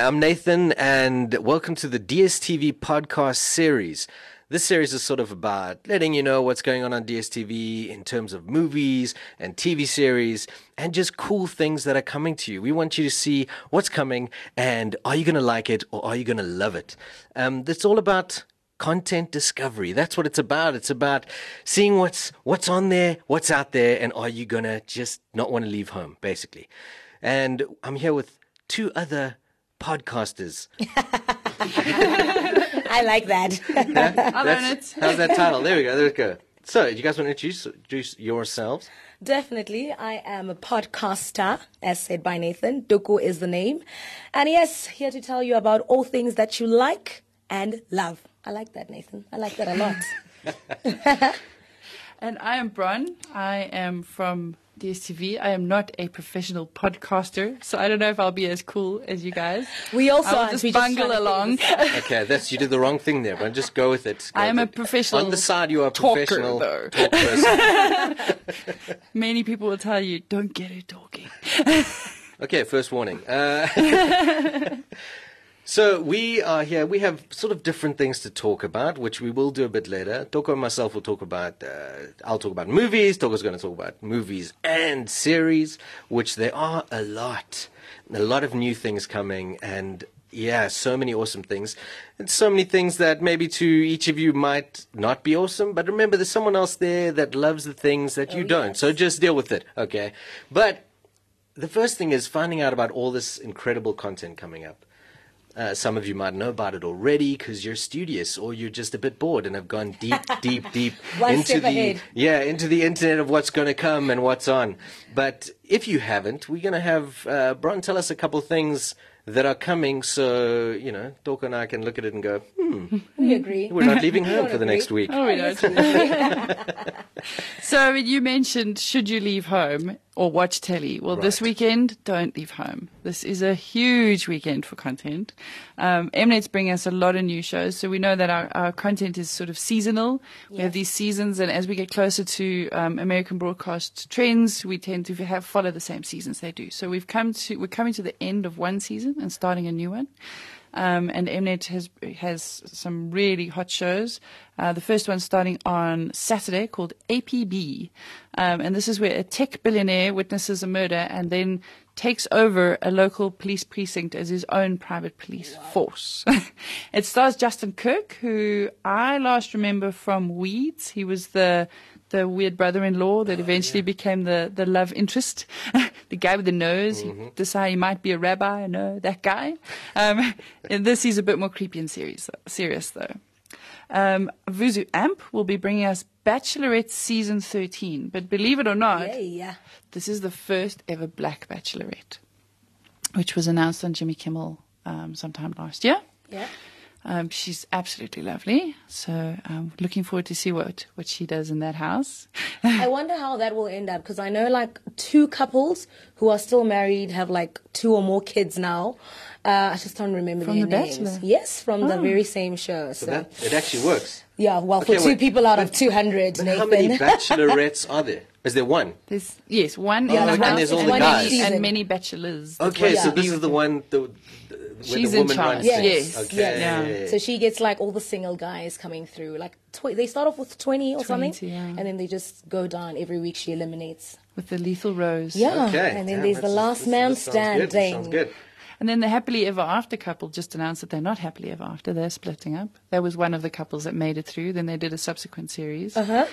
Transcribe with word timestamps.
Hi, 0.00 0.06
I'm 0.06 0.18
Nathan, 0.18 0.72
and 0.72 1.34
welcome 1.44 1.74
to 1.74 1.86
the 1.86 2.00
DSTV 2.00 2.72
podcast 2.78 3.36
series. 3.36 4.08
This 4.48 4.64
series 4.64 4.94
is 4.94 5.02
sort 5.02 5.20
of 5.20 5.30
about 5.30 5.86
letting 5.86 6.14
you 6.14 6.22
know 6.22 6.40
what's 6.40 6.62
going 6.62 6.82
on 6.82 6.94
on 6.94 7.04
DSTV 7.04 7.90
in 7.90 8.02
terms 8.04 8.32
of 8.32 8.48
movies 8.48 9.14
and 9.38 9.58
TV 9.58 9.86
series 9.86 10.46
and 10.78 10.94
just 10.94 11.18
cool 11.18 11.46
things 11.46 11.84
that 11.84 11.98
are 11.98 12.02
coming 12.02 12.34
to 12.36 12.50
you. 12.50 12.62
We 12.62 12.72
want 12.72 12.96
you 12.96 13.04
to 13.04 13.10
see 13.10 13.46
what's 13.68 13.90
coming 13.90 14.30
and 14.56 14.96
are 15.04 15.14
you 15.14 15.22
going 15.22 15.34
to 15.34 15.42
like 15.42 15.68
it 15.68 15.84
or 15.90 16.02
are 16.02 16.16
you 16.16 16.24
going 16.24 16.38
to 16.38 16.42
love 16.44 16.74
it? 16.74 16.96
Um, 17.36 17.64
it's 17.66 17.84
all 17.84 17.98
about 17.98 18.44
content 18.78 19.30
discovery. 19.30 19.92
That's 19.92 20.16
what 20.16 20.26
it's 20.26 20.38
about. 20.38 20.74
It's 20.74 20.88
about 20.88 21.26
seeing 21.64 21.98
what's 21.98 22.32
what's 22.44 22.70
on 22.70 22.88
there, 22.88 23.18
what's 23.26 23.50
out 23.50 23.72
there, 23.72 24.00
and 24.00 24.14
are 24.14 24.30
you 24.30 24.46
going 24.46 24.64
to 24.64 24.80
just 24.86 25.20
not 25.34 25.52
want 25.52 25.66
to 25.66 25.70
leave 25.70 25.90
home, 25.90 26.16
basically. 26.22 26.70
And 27.20 27.64
I'm 27.84 27.96
here 27.96 28.14
with 28.14 28.38
two 28.66 28.90
other 28.96 29.36
podcasters. 29.80 30.68
I 32.88 33.02
like 33.04 33.26
that. 33.26 33.60
Yeah, 33.68 34.32
I'll 34.34 34.44
learn 34.44 34.64
it. 34.64 34.94
How's 35.00 35.16
that 35.16 35.34
title? 35.34 35.62
There 35.62 35.76
we 35.76 35.82
go. 35.82 35.96
There 35.96 36.04
we 36.04 36.12
go. 36.12 36.36
So, 36.62 36.88
do 36.90 36.96
you 36.96 37.02
guys 37.02 37.18
want 37.18 37.26
to 37.26 37.30
introduce, 37.30 37.66
introduce 37.66 38.18
yourselves? 38.18 38.88
Definitely. 39.22 39.92
I 39.92 40.22
am 40.24 40.50
a 40.50 40.54
podcaster, 40.54 41.60
as 41.82 41.98
said 41.98 42.22
by 42.22 42.38
Nathan. 42.38 42.84
Toko 42.84 43.18
is 43.18 43.40
the 43.40 43.46
name. 43.46 43.82
And 44.32 44.48
yes, 44.48 44.86
here 44.86 45.10
to 45.10 45.20
tell 45.20 45.42
you 45.42 45.56
about 45.56 45.80
all 45.88 46.04
things 46.04 46.36
that 46.36 46.60
you 46.60 46.66
like 46.66 47.24
and 47.48 47.82
love. 47.90 48.22
I 48.44 48.52
like 48.52 48.74
that, 48.74 48.90
Nathan. 48.90 49.24
I 49.32 49.38
like 49.38 49.56
that 49.56 49.68
a 49.68 49.74
lot. 49.74 51.34
And 52.22 52.36
I 52.38 52.56
am 52.56 52.68
Bron. 52.68 53.16
I 53.34 53.70
am 53.72 54.02
from 54.02 54.56
DSTV. 54.80 55.40
I 55.40 55.50
am 55.50 55.68
not 55.68 55.90
a 55.98 56.08
professional 56.08 56.66
podcaster, 56.66 57.62
so 57.62 57.78
I 57.78 57.86
don't 57.88 57.98
know 57.98 58.10
if 58.10 58.18
I'll 58.18 58.32
be 58.32 58.46
as 58.46 58.62
cool 58.62 59.02
as 59.06 59.24
you 59.24 59.30
guys. 59.30 59.66
We 59.92 60.10
also 60.10 60.36
I 60.36 60.44
will 60.44 60.50
just 60.50 60.64
We 60.64 60.72
just 60.72 60.82
bungle 60.82 61.06
trying 61.08 61.18
along. 61.20 61.58
Okay, 62.00 62.24
that's 62.24 62.50
you 62.50 62.58
did 62.58 62.70
the 62.70 62.80
wrong 62.80 62.98
thing 62.98 63.22
there, 63.22 63.36
but 63.36 63.52
just 63.52 63.74
go 63.74 63.90
with 63.90 64.06
it. 64.06 64.30
Go 64.34 64.40
I 64.40 64.46
am 64.46 64.58
a 64.58 64.62
it. 64.62 64.74
professional 64.74 65.24
On 65.24 65.30
the 65.30 65.36
side, 65.36 65.70
you 65.70 65.82
are 65.84 65.88
a 65.88 65.90
talker, 65.90 66.24
professional 66.26 66.58
though. 66.58 66.88
talk 66.88 67.12
person. 67.12 68.34
Many 69.14 69.44
people 69.44 69.68
will 69.68 69.78
tell 69.78 70.00
you, 70.00 70.20
don't 70.28 70.52
get 70.54 70.70
it 70.70 70.88
talking. 70.88 71.28
Okay, 72.42 72.64
first 72.64 72.90
warning. 72.90 73.18
Uh, 73.28 73.68
so 75.70 76.00
we 76.00 76.42
are 76.42 76.64
here. 76.64 76.84
We 76.84 76.98
have 76.98 77.26
sort 77.30 77.52
of 77.52 77.62
different 77.62 77.96
things 77.96 78.18
to 78.24 78.30
talk 78.30 78.64
about, 78.64 78.98
which 78.98 79.20
we 79.20 79.30
will 79.30 79.52
do 79.52 79.62
a 79.64 79.68
bit 79.68 79.86
later. 79.86 80.24
Toko 80.24 80.50
and 80.50 80.60
myself 80.60 80.94
will 80.94 81.00
talk 81.00 81.22
about. 81.22 81.62
Uh, 81.62 82.08
I'll 82.24 82.40
talk 82.40 82.50
about 82.50 82.66
movies. 82.66 83.16
Toko's 83.16 83.40
going 83.40 83.54
to 83.54 83.62
talk 83.62 83.74
about 83.78 84.02
movies 84.02 84.52
and 84.64 85.08
series, 85.08 85.78
which 86.08 86.34
there 86.34 86.52
are 86.52 86.86
a 86.90 87.02
lot, 87.02 87.68
a 88.12 88.18
lot 88.18 88.42
of 88.42 88.52
new 88.52 88.74
things 88.74 89.06
coming, 89.06 89.58
and 89.62 90.02
yeah, 90.32 90.66
so 90.66 90.96
many 90.96 91.14
awesome 91.14 91.44
things, 91.44 91.76
and 92.18 92.28
so 92.28 92.50
many 92.50 92.64
things 92.64 92.96
that 92.96 93.22
maybe 93.22 93.46
to 93.46 93.64
each 93.64 94.08
of 94.08 94.18
you 94.18 94.32
might 94.32 94.86
not 94.92 95.22
be 95.22 95.36
awesome. 95.36 95.72
But 95.72 95.86
remember, 95.86 96.16
there's 96.16 96.32
someone 96.32 96.56
else 96.56 96.74
there 96.74 97.12
that 97.12 97.36
loves 97.36 97.62
the 97.62 97.74
things 97.74 98.16
that 98.16 98.34
you 98.34 98.42
don't. 98.42 98.76
So 98.76 98.92
just 98.92 99.20
deal 99.20 99.36
with 99.36 99.52
it, 99.52 99.64
okay? 99.78 100.14
But 100.50 100.84
the 101.54 101.68
first 101.68 101.96
thing 101.96 102.10
is 102.10 102.26
finding 102.26 102.60
out 102.60 102.72
about 102.72 102.90
all 102.90 103.12
this 103.12 103.38
incredible 103.38 103.92
content 103.92 104.36
coming 104.36 104.64
up. 104.64 104.84
Uh, 105.56 105.74
some 105.74 105.96
of 105.96 106.06
you 106.06 106.14
might 106.14 106.32
know 106.32 106.48
about 106.48 106.74
it 106.74 106.84
already 106.84 107.36
because 107.36 107.64
you're 107.64 107.74
studious 107.76 108.38
or 108.38 108.54
you're 108.54 108.70
just 108.70 108.94
a 108.94 108.98
bit 108.98 109.18
bored 109.18 109.46
and 109.46 109.54
have 109.56 109.66
gone 109.66 109.96
deep, 109.98 110.14
deep, 110.40 110.64
deep 110.72 110.94
into 111.28 111.58
the 111.60 111.66
ahead. 111.68 112.00
yeah 112.14 112.40
into 112.40 112.68
the 112.68 112.82
internet 112.82 113.18
of 113.18 113.28
what's 113.28 113.50
going 113.50 113.66
to 113.66 113.74
come 113.74 114.10
and 114.10 114.22
what's 114.22 114.46
on. 114.46 114.76
But 115.14 115.50
if 115.64 115.88
you 115.88 115.98
haven't, 115.98 116.48
we're 116.48 116.62
going 116.62 116.74
to 116.74 116.80
have 116.80 117.26
uh, 117.26 117.54
Bron 117.54 117.80
tell 117.80 117.98
us 117.98 118.10
a 118.10 118.14
couple 118.14 118.40
things 118.40 118.94
that 119.26 119.44
are 119.44 119.54
coming, 119.54 120.02
so 120.02 120.70
you 120.70 120.90
know, 120.92 121.12
Dork 121.24 121.42
and 121.42 121.54
I 121.54 121.66
can 121.66 121.84
look 121.84 121.98
at 121.98 122.04
it 122.04 122.14
and 122.14 122.22
go, 122.22 122.38
hmm, 122.58 122.98
We 123.18 123.34
agree. 123.34 123.70
we're 123.70 123.84
not 123.84 124.02
leaving 124.02 124.24
home 124.32 124.36
Don't 124.46 124.50
for 124.50 124.58
the 124.58 124.64
agree. 124.64 124.76
next 124.76 124.90
week. 124.90 125.10
Oh, 125.12 125.26
we 125.26 125.36
don't. 125.36 126.56
so 127.62 127.92
you 127.94 128.20
mentioned, 128.20 128.78
should 128.78 129.08
you 129.08 129.20
leave 129.20 129.46
home 129.46 129.98
or 130.16 130.30
watch 130.30 130.60
telly? 130.60 131.00
Well, 131.00 131.16
this 131.16 131.40
weekend, 131.40 131.96
don't 132.04 132.36
leave 132.36 132.52
home. 132.52 132.88
This 133.04 133.24
is 133.24 133.42
a 133.42 133.54
huge 133.54 134.28
weekend 134.28 134.66
for 134.66 134.76
content. 134.76 135.32
Um, 135.78 136.10
Mnet's 136.10 136.48
bringing 136.48 136.72
us 136.72 136.86
a 136.86 136.90
lot 136.90 137.16
of 137.16 137.24
new 137.24 137.42
shows, 137.42 137.76
so 137.76 137.88
we 137.88 137.98
know 137.98 138.16
that 138.16 138.28
our, 138.28 138.48
our 138.54 138.72
content 138.72 139.16
is 139.18 139.30
sort 139.30 139.48
of 139.48 139.58
seasonal. 139.58 140.20
We 140.50 140.58
have 140.58 140.72
these 140.72 140.90
seasons, 140.90 141.38
and 141.38 141.50
as 141.50 141.68
we 141.68 141.74
get 141.74 141.90
closer 141.90 142.24
to 142.24 142.68
um, 142.70 142.98
American 142.98 143.38
broadcast 143.38 144.10
trends, 144.10 144.64
we 144.64 144.78
tend 144.78 145.06
to 145.06 145.14
have 145.14 145.44
follow 145.44 145.70
the 145.70 145.80
same 145.80 146.02
seasons 146.02 146.40
they 146.40 146.52
do. 146.52 146.70
So 146.70 146.88
we've 146.88 147.06
come 147.06 147.32
to 147.32 147.56
we're 147.56 147.68
coming 147.68 147.92
to 147.94 148.02
the 148.02 148.20
end 148.22 148.46
of 148.46 148.58
one 148.58 148.80
season 148.80 149.16
and 149.20 149.32
starting 149.32 149.66
a 149.66 149.72
new 149.72 149.90
one. 149.90 150.08
Um, 150.74 151.10
and 151.12 151.26
Mnet 151.28 151.64
has 151.66 151.90
has 152.18 152.62
some 152.66 153.10
really 153.10 153.48
hot 153.48 153.70
shows. 153.70 154.20
Uh, 154.58 154.72
the 154.72 154.80
first 154.80 155.08
one 155.08 155.18
starting 155.18 155.58
on 155.64 156.10
Saturday 156.12 156.66
called 156.66 156.92
APB, 157.08 157.90
um, 158.38 158.60
and 158.60 158.74
this 158.74 158.88
is 158.88 159.00
where 159.00 159.18
a 159.18 159.22
tech 159.22 159.62
billionaire 159.62 160.14
witnesses 160.14 160.62
a 160.62 160.66
murder 160.66 161.06
and 161.10 161.30
then 161.30 161.60
takes 161.96 162.26
over 162.32 162.78
a 162.82 162.90
local 162.90 163.30
police 163.30 163.64
precinct 163.64 164.14
as 164.14 164.28
his 164.28 164.46
own 164.50 164.78
private 164.78 165.18
police 165.18 165.56
force. 165.72 166.24
it 166.92 167.04
stars 167.04 167.36
Justin 167.36 167.72
Kirk, 167.72 168.16
who 168.20 168.70
I 168.84 169.18
last 169.18 169.52
remember 169.54 169.92
from 169.92 170.36
Weeds. 170.36 170.90
He 170.90 171.04
was 171.04 171.28
the 171.28 171.68
the 172.10 172.28
weird 172.28 172.56
brother-in-law 172.56 173.24
that 173.24 173.40
eventually 173.40 173.80
became 173.82 174.24
the, 174.24 174.50
the 174.54 174.66
love 174.66 174.92
interest, 174.92 175.46
the 176.10 176.16
guy 176.16 176.36
with 176.36 176.44
the 176.44 176.52
nose. 176.52 177.00
He 177.00 177.12
decided 177.34 177.70
he 177.70 177.76
might 177.76 178.02
be 178.02 178.12
a 178.12 178.18
rabbi. 178.18 178.66
No, 178.66 178.98
that 179.00 179.22
guy. 179.22 179.54
Um, 179.96 180.34
and 180.70 180.84
this 180.84 181.04
is 181.04 181.18
a 181.18 181.22
bit 181.22 181.38
more 181.38 181.48
creepy 181.48 181.78
and 181.78 181.90
serious, 181.90 182.28
serious 182.46 182.90
though. 182.90 183.14
Um, 183.88 184.30
Vuzu 184.48 184.88
Amp 184.94 185.20
will 185.32 185.42
be 185.44 185.56
bringing 185.56 185.84
us 185.84 186.04
Bachelorette 186.24 186.90
season 186.90 187.40
13, 187.40 188.08
but 188.08 188.28
believe 188.28 188.60
it 188.60 188.68
or 188.68 188.74
not, 188.76 189.08
Yeah, 189.08 189.16
yeah. 189.18 189.54
this 189.92 190.06
is 190.06 190.20
the 190.20 190.30
first 190.30 190.82
ever 190.86 191.08
black 191.08 191.48
Bachelorette, 191.48 192.18
which 193.14 193.34
was 193.34 193.48
announced 193.48 193.82
on 193.84 193.92
Jimmy 193.94 194.14
Kimmel 194.14 194.62
um, 194.86 195.14
sometime 195.16 195.54
last 195.58 195.82
year. 195.84 195.96
Yeah. 196.28 196.46
Um, 197.02 197.30
she's 197.30 197.66
absolutely 197.72 198.22
lovely. 198.22 198.76
So 198.86 199.36
um, 199.46 199.72
looking 199.80 200.02
forward 200.04 200.26
to 200.26 200.34
see 200.34 200.52
what, 200.52 200.84
what 200.96 201.06
she 201.06 201.24
does 201.24 201.50
in 201.50 201.60
that 201.60 201.74
house. 201.76 202.28
I 202.62 202.88
wonder 202.96 203.16
how 203.16 203.38
that 203.38 203.54
will 203.56 203.68
end 203.68 203.88
up 203.88 204.02
because 204.02 204.18
I 204.18 204.28
know 204.28 204.48
like 204.50 204.78
two 204.96 205.26
couples 205.28 205.86
who 206.16 206.28
are 206.28 206.38
still 206.38 206.62
married 206.62 207.10
have 207.10 207.30
like 207.30 207.58
two 207.72 207.94
or 207.94 208.02
more 208.02 208.20
kids 208.20 208.58
now. 208.58 208.96
Uh, 209.46 209.70
I 209.72 209.76
just 209.78 209.96
don't 209.96 210.12
remember 210.12 210.44
From 210.44 210.56
their 210.58 210.66
The 210.66 210.76
names. 210.76 210.98
Bachelor? 210.98 211.18
Yes, 211.22 211.62
from 211.62 211.80
the 211.88 211.94
Oh. 211.96 212.02
very 212.02 212.24
same 212.24 212.56
show. 212.56 212.92
So, 212.92 213.06
So 213.06 213.10
that 213.12 213.42
it 213.42 213.54
actually 213.54 213.84
works. 213.86 214.22
yeah, 214.36 214.58
well, 214.58 214.82
Okay, 214.82 214.96
for 214.96 215.02
two 215.02 215.08
wait. 215.10 215.18
people 215.20 215.46
out 215.46 215.58
of 215.58 215.72
200, 215.72 216.36
But 216.36 216.44
Nathan. 216.44 216.58
how 216.58 216.66
many 216.66 216.88
bachelorettes 216.98 217.88
are 217.88 218.02
there? 218.02 218.22
Is 218.42 218.54
there 218.54 218.64
one? 218.64 218.94
There's 219.06 219.36
yes, 219.48 219.76
one 219.76 220.08
Yeah, 220.08 220.32
in 220.32 220.40
the 220.40 220.46
and 220.46 220.56
there's 220.58 220.72
all 220.72 220.80
the 220.82 220.86
many, 220.86 221.00
guys. 221.00 221.32
and 221.52 221.60
many 221.60 221.84
bachelors. 221.84 222.58
Okay, 222.58 222.94
what 222.94 223.02
so 223.04 223.10
this 223.10 223.26
is 223.30 223.40
the 223.40 223.50
one 223.50 223.82
the, 223.90 224.10
the 224.48 224.56
where 224.56 224.82
She's 224.82 225.12
the 225.12 225.18
in 225.18 225.22
woman 225.24 225.36
charge. 225.36 225.54
runs 225.56 225.66
Yes, 225.66 225.82
things. 225.82 226.14
yes, 226.16 226.24
Okay. 226.26 226.60
yes. 226.60 227.10
So 227.10 227.18
she 227.18 227.36
gets 227.36 227.60
like 227.60 227.80
all 227.82 227.92
the 227.92 228.00
single 228.00 228.36
guys 228.36 228.78
coming 228.78 229.04
through. 229.06 229.36
Like 229.36 229.58
tw- 229.72 229.94
they 229.94 230.06
start 230.06 230.26
off 230.26 230.38
with 230.38 230.56
20 230.56 230.94
or 230.96 231.04
something, 231.04 231.34
yeah. 231.46 231.64
and 231.66 231.80
then 231.80 231.98
they 231.98 232.06
just 232.06 232.48
go 232.48 232.66
down 232.66 232.96
every 232.96 233.18
week. 233.20 233.36
She 233.36 233.52
eliminates. 233.52 234.16
with 234.36 234.48
the 234.48 234.56
lethal 234.58 234.94
rose. 234.94 235.36
Yeah, 235.36 235.66
Okay. 235.66 235.90
and 235.90 236.08
then 236.08 236.16
Damn, 236.16 236.22
there's 236.22 236.40
the 236.40 236.48
last 236.48 236.78
this- 236.80 236.88
man 236.88 237.10
this 237.10 237.22
sounds 237.24 237.34
good. 237.34 237.60
This 237.62 237.70
standing. 237.70 237.92
Sounds 237.94 238.08
good. 238.08 238.32
And 238.80 238.88
then 238.88 239.00
the 239.00 239.08
happily 239.08 239.44
ever 239.44 239.60
after 239.60 239.98
couple 239.98 240.28
just 240.30 240.54
announced 240.54 240.80
that 240.80 240.88
they're 240.88 241.02
not 241.02 241.18
happily 241.18 241.50
ever 241.50 241.64
after. 241.64 241.92
They're 241.92 242.08
splitting 242.08 242.56
up. 242.56 242.70
That 242.88 243.02
was 243.02 243.14
one 243.18 243.34
of 243.34 243.42
the 243.42 243.50
couples 243.50 243.84
that 243.84 243.94
made 243.94 244.16
it 244.16 244.24
through. 244.24 244.54
Then 244.54 244.64
they 244.64 244.78
did 244.78 244.94
a 244.94 244.98
subsequent 244.98 245.50
series 245.50 245.94
Uh 245.98 246.04
huh. 246.04 246.26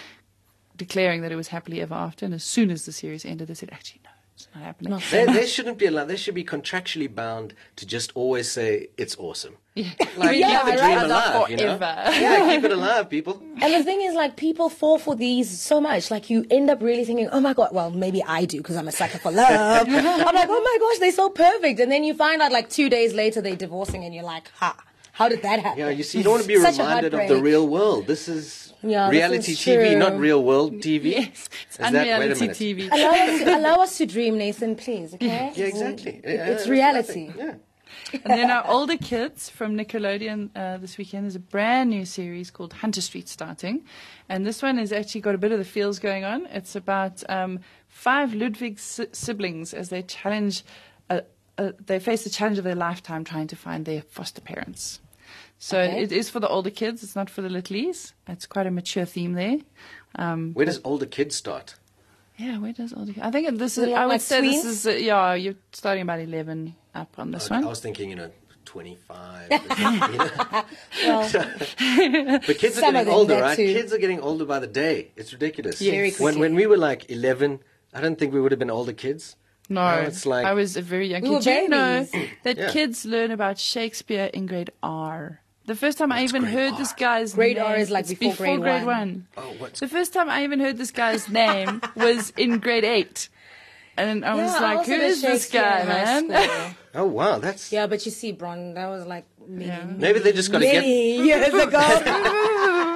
Declaring 0.77 1.21
that 1.21 1.31
it 1.31 1.35
was 1.35 1.49
happily 1.49 1.81
ever 1.81 1.95
after. 1.95 2.25
And 2.25 2.33
as 2.33 2.43
soon 2.43 2.69
as 2.71 2.85
the 2.85 2.91
series 2.91 3.25
ended, 3.25 3.47
they 3.47 3.53
said, 3.55 3.69
actually, 3.71 4.01
no, 4.03 4.11
it's 4.35 4.47
not 4.53 4.63
happening. 4.63 4.91
Not 4.91 5.03
They, 5.11 5.25
they 5.25 5.47
shouldn't 5.47 5.77
be 5.77 5.87
allowed. 5.87 6.05
They 6.07 6.15
should 6.15 6.35
be 6.35 6.43
contractually 6.43 7.13
bound 7.13 7.53
to 7.77 7.85
just 7.85 8.11
always 8.15 8.49
say 8.51 8.89
it's 8.97 9.15
awesome. 9.17 9.57
Like 10.17 10.37
Yeah, 10.37 10.63
keep 10.63 10.65
the 10.75 10.81
right. 10.81 10.95
dream 10.95 11.11
alive, 11.11 11.49
you 11.51 11.57
know? 11.57 11.77
Yeah, 11.79 12.49
keep 12.49 12.63
it 12.63 12.71
alive, 12.71 13.09
people. 13.09 13.41
And 13.61 13.73
the 13.73 13.83
thing 13.83 14.01
is, 14.01 14.15
like, 14.15 14.35
people 14.35 14.69
fall 14.69 14.97
for 14.97 15.15
these 15.15 15.47
so 15.61 15.79
much. 15.79 16.09
Like, 16.09 16.29
you 16.31 16.45
end 16.49 16.69
up 16.71 16.81
really 16.81 17.05
thinking, 17.05 17.29
oh 17.31 17.39
my 17.39 17.53
God, 17.53 17.69
well, 17.71 17.91
maybe 17.91 18.23
I 18.23 18.45
do 18.45 18.57
because 18.57 18.75
I'm 18.75 18.87
a 18.87 18.91
sucker 18.91 19.19
for 19.19 19.31
love. 19.31 19.87
I'm 19.89 19.93
like, 20.35 20.49
oh 20.49 20.61
my 20.69 20.77
gosh, 20.79 20.99
they're 20.99 21.11
so 21.11 21.29
perfect. 21.29 21.79
And 21.79 21.91
then 21.91 22.03
you 22.03 22.15
find 22.15 22.41
out, 22.41 22.51
like, 22.51 22.69
two 22.69 22.89
days 22.89 23.13
later, 23.13 23.41
they're 23.41 23.55
divorcing, 23.55 24.03
and 24.03 24.13
you're 24.15 24.23
like, 24.23 24.49
ha, 24.55 24.75
how 25.13 25.29
did 25.29 25.41
that 25.43 25.59
happen? 25.59 25.79
Yeah, 25.79 25.89
you 25.89 26.03
see, 26.03 26.17
you 26.19 26.23
don't 26.23 26.33
want 26.33 26.43
to 26.43 26.47
be 26.47 26.57
reminded 26.57 27.13
of 27.13 27.27
the 27.27 27.37
real 27.41 27.67
world. 27.67 28.07
This 28.07 28.27
is 28.27 28.66
Yeah, 28.83 29.09
this 29.09 29.11
reality 29.19 29.51
is 29.53 29.57
TV, 29.59 29.89
true. 29.91 29.99
not 29.99 30.17
real 30.19 30.43
world 30.43 30.73
TV. 30.75 31.11
Yes, 31.11 31.49
it's 31.67 31.79
Is 31.79 31.91
that- 31.91 31.93
wait 31.93 32.09
a 32.09 32.13
unreality 32.15 32.41
minute. 32.41 32.57
TV. 32.57 32.89
Allow 32.91 33.09
us, 33.11 33.39
to, 33.43 33.57
allow 33.57 33.75
us 33.81 33.97
to 33.97 34.05
dream, 34.05 34.37
Nathan, 34.37 34.75
please, 34.75 35.13
okay? 35.15 35.51
Yeah, 35.55 35.65
exactly. 35.65 36.21
It- 36.23 36.35
Yeah, 36.35 36.47
it's 36.47 36.67
reality. 36.67 37.31
Yeah. 37.37 37.55
and 38.13 38.33
then 38.39 38.51
our 38.51 38.65
older 38.67 38.97
kids 38.97 39.49
from 39.49 39.75
Nickelodeon 39.75 40.49
uh, 40.55 40.77
this 40.77 40.97
weekend 40.97 41.25
is 41.27 41.35
a 41.35 41.39
brand 41.39 41.89
new 41.89 42.05
series 42.05 42.51
called 42.51 42.73
Hunter 42.73 43.01
Street 43.01 43.27
starting, 43.27 43.83
and 44.29 44.45
this 44.45 44.61
one 44.61 44.77
has 44.77 44.91
actually 44.91 45.21
got 45.21 45.33
a 45.35 45.37
bit 45.37 45.51
of 45.51 45.57
the 45.59 45.65
feels 45.65 45.97
going 45.99 46.23
on. 46.23 46.45
It's 46.47 46.75
about 46.75 47.23
um, 47.29 47.59
five 47.87 48.33
Ludwig 48.33 48.79
si- 48.79 49.07
siblings 49.11 49.73
as 49.73 49.89
they 49.89 50.03
challenge 50.03 50.63
a, 51.09 51.23
uh, 51.57 51.71
they 51.85 51.99
face 51.99 52.23
the 52.23 52.29
challenge 52.29 52.57
of 52.59 52.63
their 52.63 52.75
lifetime 52.75 53.23
trying 53.23 53.47
to 53.47 53.55
find 53.55 53.85
their 53.85 54.01
foster 54.03 54.41
parents. 54.41 54.99
So 55.59 55.79
Okay. 55.79 56.03
it 56.03 56.11
is 56.11 56.29
for 56.29 56.39
the 56.39 56.47
older 56.47 56.69
kids. 56.69 57.03
It's 57.03 57.15
not 57.15 57.29
for 57.29 57.41
the 57.41 57.49
littlies. 57.49 58.13
It's 58.27 58.45
quite 58.45 58.67
a 58.67 58.71
mature 58.71 59.05
theme 59.05 59.33
there. 59.33 59.57
Um, 60.15 60.53
Where 60.53 60.65
does 60.65 60.79
older 60.83 61.05
kids 61.07 61.35
start? 61.35 61.75
yeah, 62.37 62.59
where 62.59 62.73
does 62.73 62.93
older? 62.93 63.13
I 63.21 63.31
think 63.31 63.57
this 63.57 63.77
Is 63.77 63.87
is. 63.87 63.93
I 63.93 64.05
would 64.05 64.11
like 64.13 64.21
say 64.21 64.41
this 64.41 64.63
is. 64.65 64.85
Uh, 64.85 64.91
yeah, 64.91 65.33
you're 65.33 65.55
starting 65.73 66.03
about 66.03 66.19
eleven 66.19 66.75
up 66.93 67.09
on 67.17 67.31
this 67.31 67.49
I 67.49 67.55
one. 67.55 67.65
I 67.65 67.67
was 67.69 67.79
thinking, 67.79 68.09
you 68.11 68.15
know, 68.15 68.29
25. 68.65 69.51
you 69.51 69.57
know. 70.17 70.63
Well, 71.05 71.29
But 72.47 72.57
kids 72.57 72.77
are 72.77 72.91
getting 72.91 73.09
older, 73.13 73.41
right? 73.41 73.55
too. 73.55 73.73
Kids 73.73 73.91
are 73.93 73.97
getting 73.97 74.19
older 74.19 74.45
by 74.45 74.59
the 74.59 74.67
day. 74.67 75.11
It's 75.15 75.31
ridiculous. 75.33 75.79
Very 75.79 76.11
when, 76.11 76.37
when 76.39 76.53
we 76.53 76.67
were 76.67 76.77
like 76.77 77.09
11, 77.09 77.59
I 77.93 78.01
don't 78.01 78.17
think 78.19 78.33
we 78.33 78.41
would 78.41 78.51
have 78.51 78.59
been 78.59 78.69
older 78.71 78.93
kids. 78.93 79.35
No, 79.69 79.81
Now 79.81 79.97
it's 79.99 80.25
like- 80.25 80.45
I 80.45 80.53
was 80.53 80.77
a 80.77 80.81
very 80.81 81.07
young 81.09 81.21
We 81.23 81.29
kid. 81.29 81.35
were 81.35 81.41
Do 81.41 81.51
you 81.51 81.67
know 81.69 82.07
that 82.43 82.57
Yeah. 82.57 82.71
kids 82.71 83.05
learn 83.05 83.31
about 83.31 83.57
Shakespeare 83.57 84.29
in 84.33 84.45
grade 84.45 84.71
R? 84.83 85.41
The 85.67 85.75
first 85.75 85.97
time 85.97 86.13
I 86.13 86.23
even 86.23 86.43
heard 86.43 86.73
R? 86.73 86.77
this 86.79 86.93
guy's 86.93 87.33
Grade 87.33 87.57
name, 87.57 87.65
R 87.65 87.75
is 87.75 87.91
like 87.91 88.09
it's 88.09 88.17
before 88.17 88.45
grade 88.45 88.61
grade 88.61 88.85
one. 88.85 88.85
one. 88.85 89.27
Oh, 89.35 89.53
what's 89.59 89.81
The 89.81 89.89
first 89.89 90.13
time 90.13 90.29
I 90.29 90.43
even 90.45 90.61
heard 90.61 90.77
this 90.77 90.91
guy's 90.91 91.27
name 91.43 91.81
was 91.95 92.31
in 92.37 92.59
grade 92.59 92.85
eight. 92.85 93.27
And 93.97 94.23
I 94.23 94.35
was 94.35 94.51
yeah, 94.51 94.57
I 94.57 94.61
like, 94.61 94.77
also 94.79 94.91
who 94.91 94.97
did 94.99 95.21
this 95.21 95.49
guy, 95.51 95.83
man? 95.83 96.75
Oh, 96.95 97.05
wow. 97.05 97.37
That's. 97.37 97.71
yeah, 97.71 97.85
but 97.85 98.03
you 98.05 98.11
see, 98.11 98.31
Bron, 98.31 98.73
that 98.73 98.87
was 98.87 99.05
like 99.05 99.25
many, 99.47 99.65
Yeah. 99.67 99.83
Maybe 99.85 100.17
they 100.17 100.31
just 100.31 100.51
got 100.51 100.59
to 100.59 100.65
get. 100.65 100.81
many 100.81 101.27
years 101.27 101.53
ago. 101.53 101.69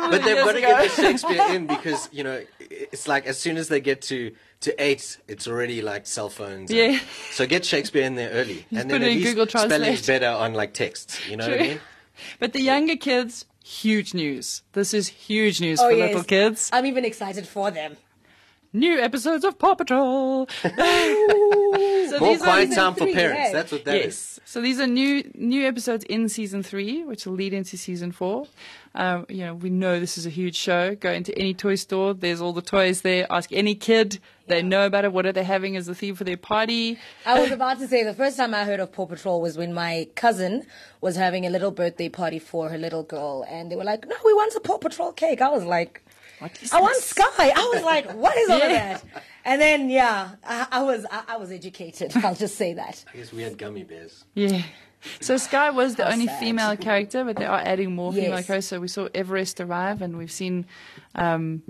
But 0.09 0.23
they've 0.23 0.43
got 0.43 0.53
to 0.53 0.61
get 0.61 0.83
the 0.83 1.01
Shakespeare 1.01 1.45
in 1.53 1.67
because, 1.67 2.09
you 2.11 2.23
know, 2.23 2.41
it's 2.59 3.07
like 3.07 3.27
as 3.27 3.37
soon 3.37 3.57
as 3.57 3.67
they 3.67 3.79
get 3.81 4.01
to. 4.03 4.31
To 4.61 4.83
eight, 4.83 5.17
it's 5.27 5.47
already 5.47 5.81
like 5.81 6.05
cell 6.05 6.29
phones. 6.29 6.69
Yeah. 6.71 6.99
So 7.31 7.47
get 7.47 7.65
Shakespeare 7.65 8.03
in 8.03 8.13
there 8.13 8.29
early, 8.29 8.63
and 8.69 8.91
then 8.91 9.01
it 9.01 9.05
at 9.05 9.11
in 9.11 9.17
least 9.17 9.35
Google 9.35 9.47
spelling's 9.47 10.05
better 10.05 10.27
on 10.27 10.53
like 10.53 10.75
texts. 10.75 11.19
You 11.27 11.37
know 11.37 11.49
what 11.49 11.59
I 11.59 11.63
mean? 11.63 11.79
But 12.39 12.53
the 12.53 12.61
younger 12.61 12.95
kids, 12.95 13.45
huge 13.63 14.13
news. 14.13 14.63
This 14.73 14.93
is 14.93 15.07
huge 15.07 15.61
news 15.61 15.79
Oh, 15.79 15.89
for 15.89 15.91
yes. 15.95 16.07
little 16.09 16.23
kids. 16.23 16.69
I'm 16.73 16.85
even 16.85 17.05
excited 17.05 17.47
for 17.47 17.71
them. 17.71 17.97
New 18.73 18.99
episodes 18.99 19.43
of 19.43 19.59
Paw 19.59 19.75
Patrol. 19.75 20.47
so 22.11 22.19
More 22.19 22.33
these 22.33 22.41
quiet 22.43 22.69
season 22.69 22.83
time 22.83 22.93
for 22.95 23.05
parents. 23.07 23.39
yeah. 23.39 23.51
That's 23.53 23.71
what 23.71 23.85
that 23.85 23.95
is. 23.95 24.03
yes. 24.05 24.39
So 24.45 24.61
these 24.61 24.79
are 24.79 24.87
new 24.87 25.29
new 25.35 25.65
episodes 25.67 26.03
in 26.05 26.27
season 26.29 26.61
three, 26.63 27.03
which 27.03 27.25
will 27.25 27.33
lead 27.33 27.53
into 27.53 27.77
season 27.77 28.11
four. 28.11 28.47
Um, 28.93 29.25
you 29.29 29.45
know, 29.45 29.55
we 29.55 29.69
know 29.69 29.99
this 30.01 30.17
is 30.17 30.25
a 30.25 30.29
huge 30.29 30.55
show. 30.57 30.95
Go 30.95 31.11
into 31.11 31.37
any 31.37 31.53
toy 31.53 31.75
store. 31.75 32.13
There's 32.13 32.41
all 32.41 32.51
the 32.51 32.61
toys 32.61 33.01
there. 33.01 33.25
Ask 33.29 33.51
any 33.53 33.73
kid. 33.75 34.19
They 34.47 34.61
know 34.61 34.85
about 34.85 35.05
it. 35.05 35.13
What 35.13 35.25
are 35.25 35.31
they 35.31 35.43
having 35.45 35.77
as 35.77 35.87
a 35.87 35.95
theme 35.95 36.15
for 36.15 36.25
their 36.25 36.35
party? 36.35 36.99
I 37.25 37.39
was 37.39 37.51
about 37.51 37.79
to 37.79 37.87
say 37.87 38.03
the 38.03 38.13
first 38.13 38.35
time 38.35 38.53
I 38.53 38.65
heard 38.65 38.81
of 38.81 38.91
Paw 38.91 39.05
Patrol 39.05 39.39
was 39.41 39.57
when 39.57 39.73
my 39.73 40.09
cousin 40.15 40.65
was 40.99 41.15
having 41.15 41.45
a 41.45 41.49
little 41.49 41.71
birthday 41.71 42.09
party 42.09 42.37
for 42.39 42.67
her 42.69 42.77
little 42.77 43.03
girl, 43.03 43.45
and 43.47 43.71
they 43.71 43.77
were 43.77 43.85
like, 43.85 44.05
"No, 44.07 44.15
we 44.25 44.33
want 44.33 44.53
a 44.55 44.59
Paw 44.59 44.77
Patrol 44.77 45.13
cake." 45.13 45.41
I 45.41 45.49
was 45.49 45.63
like, 45.63 46.03
What 46.41 46.61
is 46.63 46.73
"I 46.73 46.79
want 46.81 46.95
this? 46.95 47.05
Sky." 47.05 47.25
I 47.55 47.71
was 47.73 47.83
like, 47.83 48.11
"What 48.13 48.35
is 48.37 48.49
all 48.49 48.61
of 48.61 48.69
Yeah. 48.71 48.97
that?" 48.97 49.23
And 49.45 49.61
then 49.61 49.89
yeah, 49.89 50.31
I, 50.43 50.67
I 50.71 50.83
was 50.83 51.05
I, 51.11 51.23
I 51.29 51.37
was 51.37 51.51
educated. 51.51 52.11
I'll 52.23 52.35
just 52.35 52.55
say 52.55 52.73
that. 52.73 53.03
I 53.13 53.17
guess 53.17 53.31
we 53.31 53.41
had 53.43 53.57
gummy 53.57 53.83
bears. 53.83 54.25
Yeah. 54.33 54.61
So 55.19 55.37
Sky 55.37 55.71
was 55.71 55.95
the 55.95 56.05
How 56.05 56.11
only 56.11 56.27
sad. 56.27 56.39
female 56.39 56.77
character, 56.77 57.23
but 57.23 57.35
they 57.37 57.45
are 57.45 57.59
adding 57.59 57.95
more 57.95 58.13
female 58.13 58.43
characters. 58.43 58.67
So 58.67 58.79
we 58.79 58.87
saw 58.87 59.07
Everest 59.15 59.59
arrive, 59.59 60.01
and 60.03 60.17
we've 60.17 60.31
seen 60.31 60.65
um, 61.15 61.63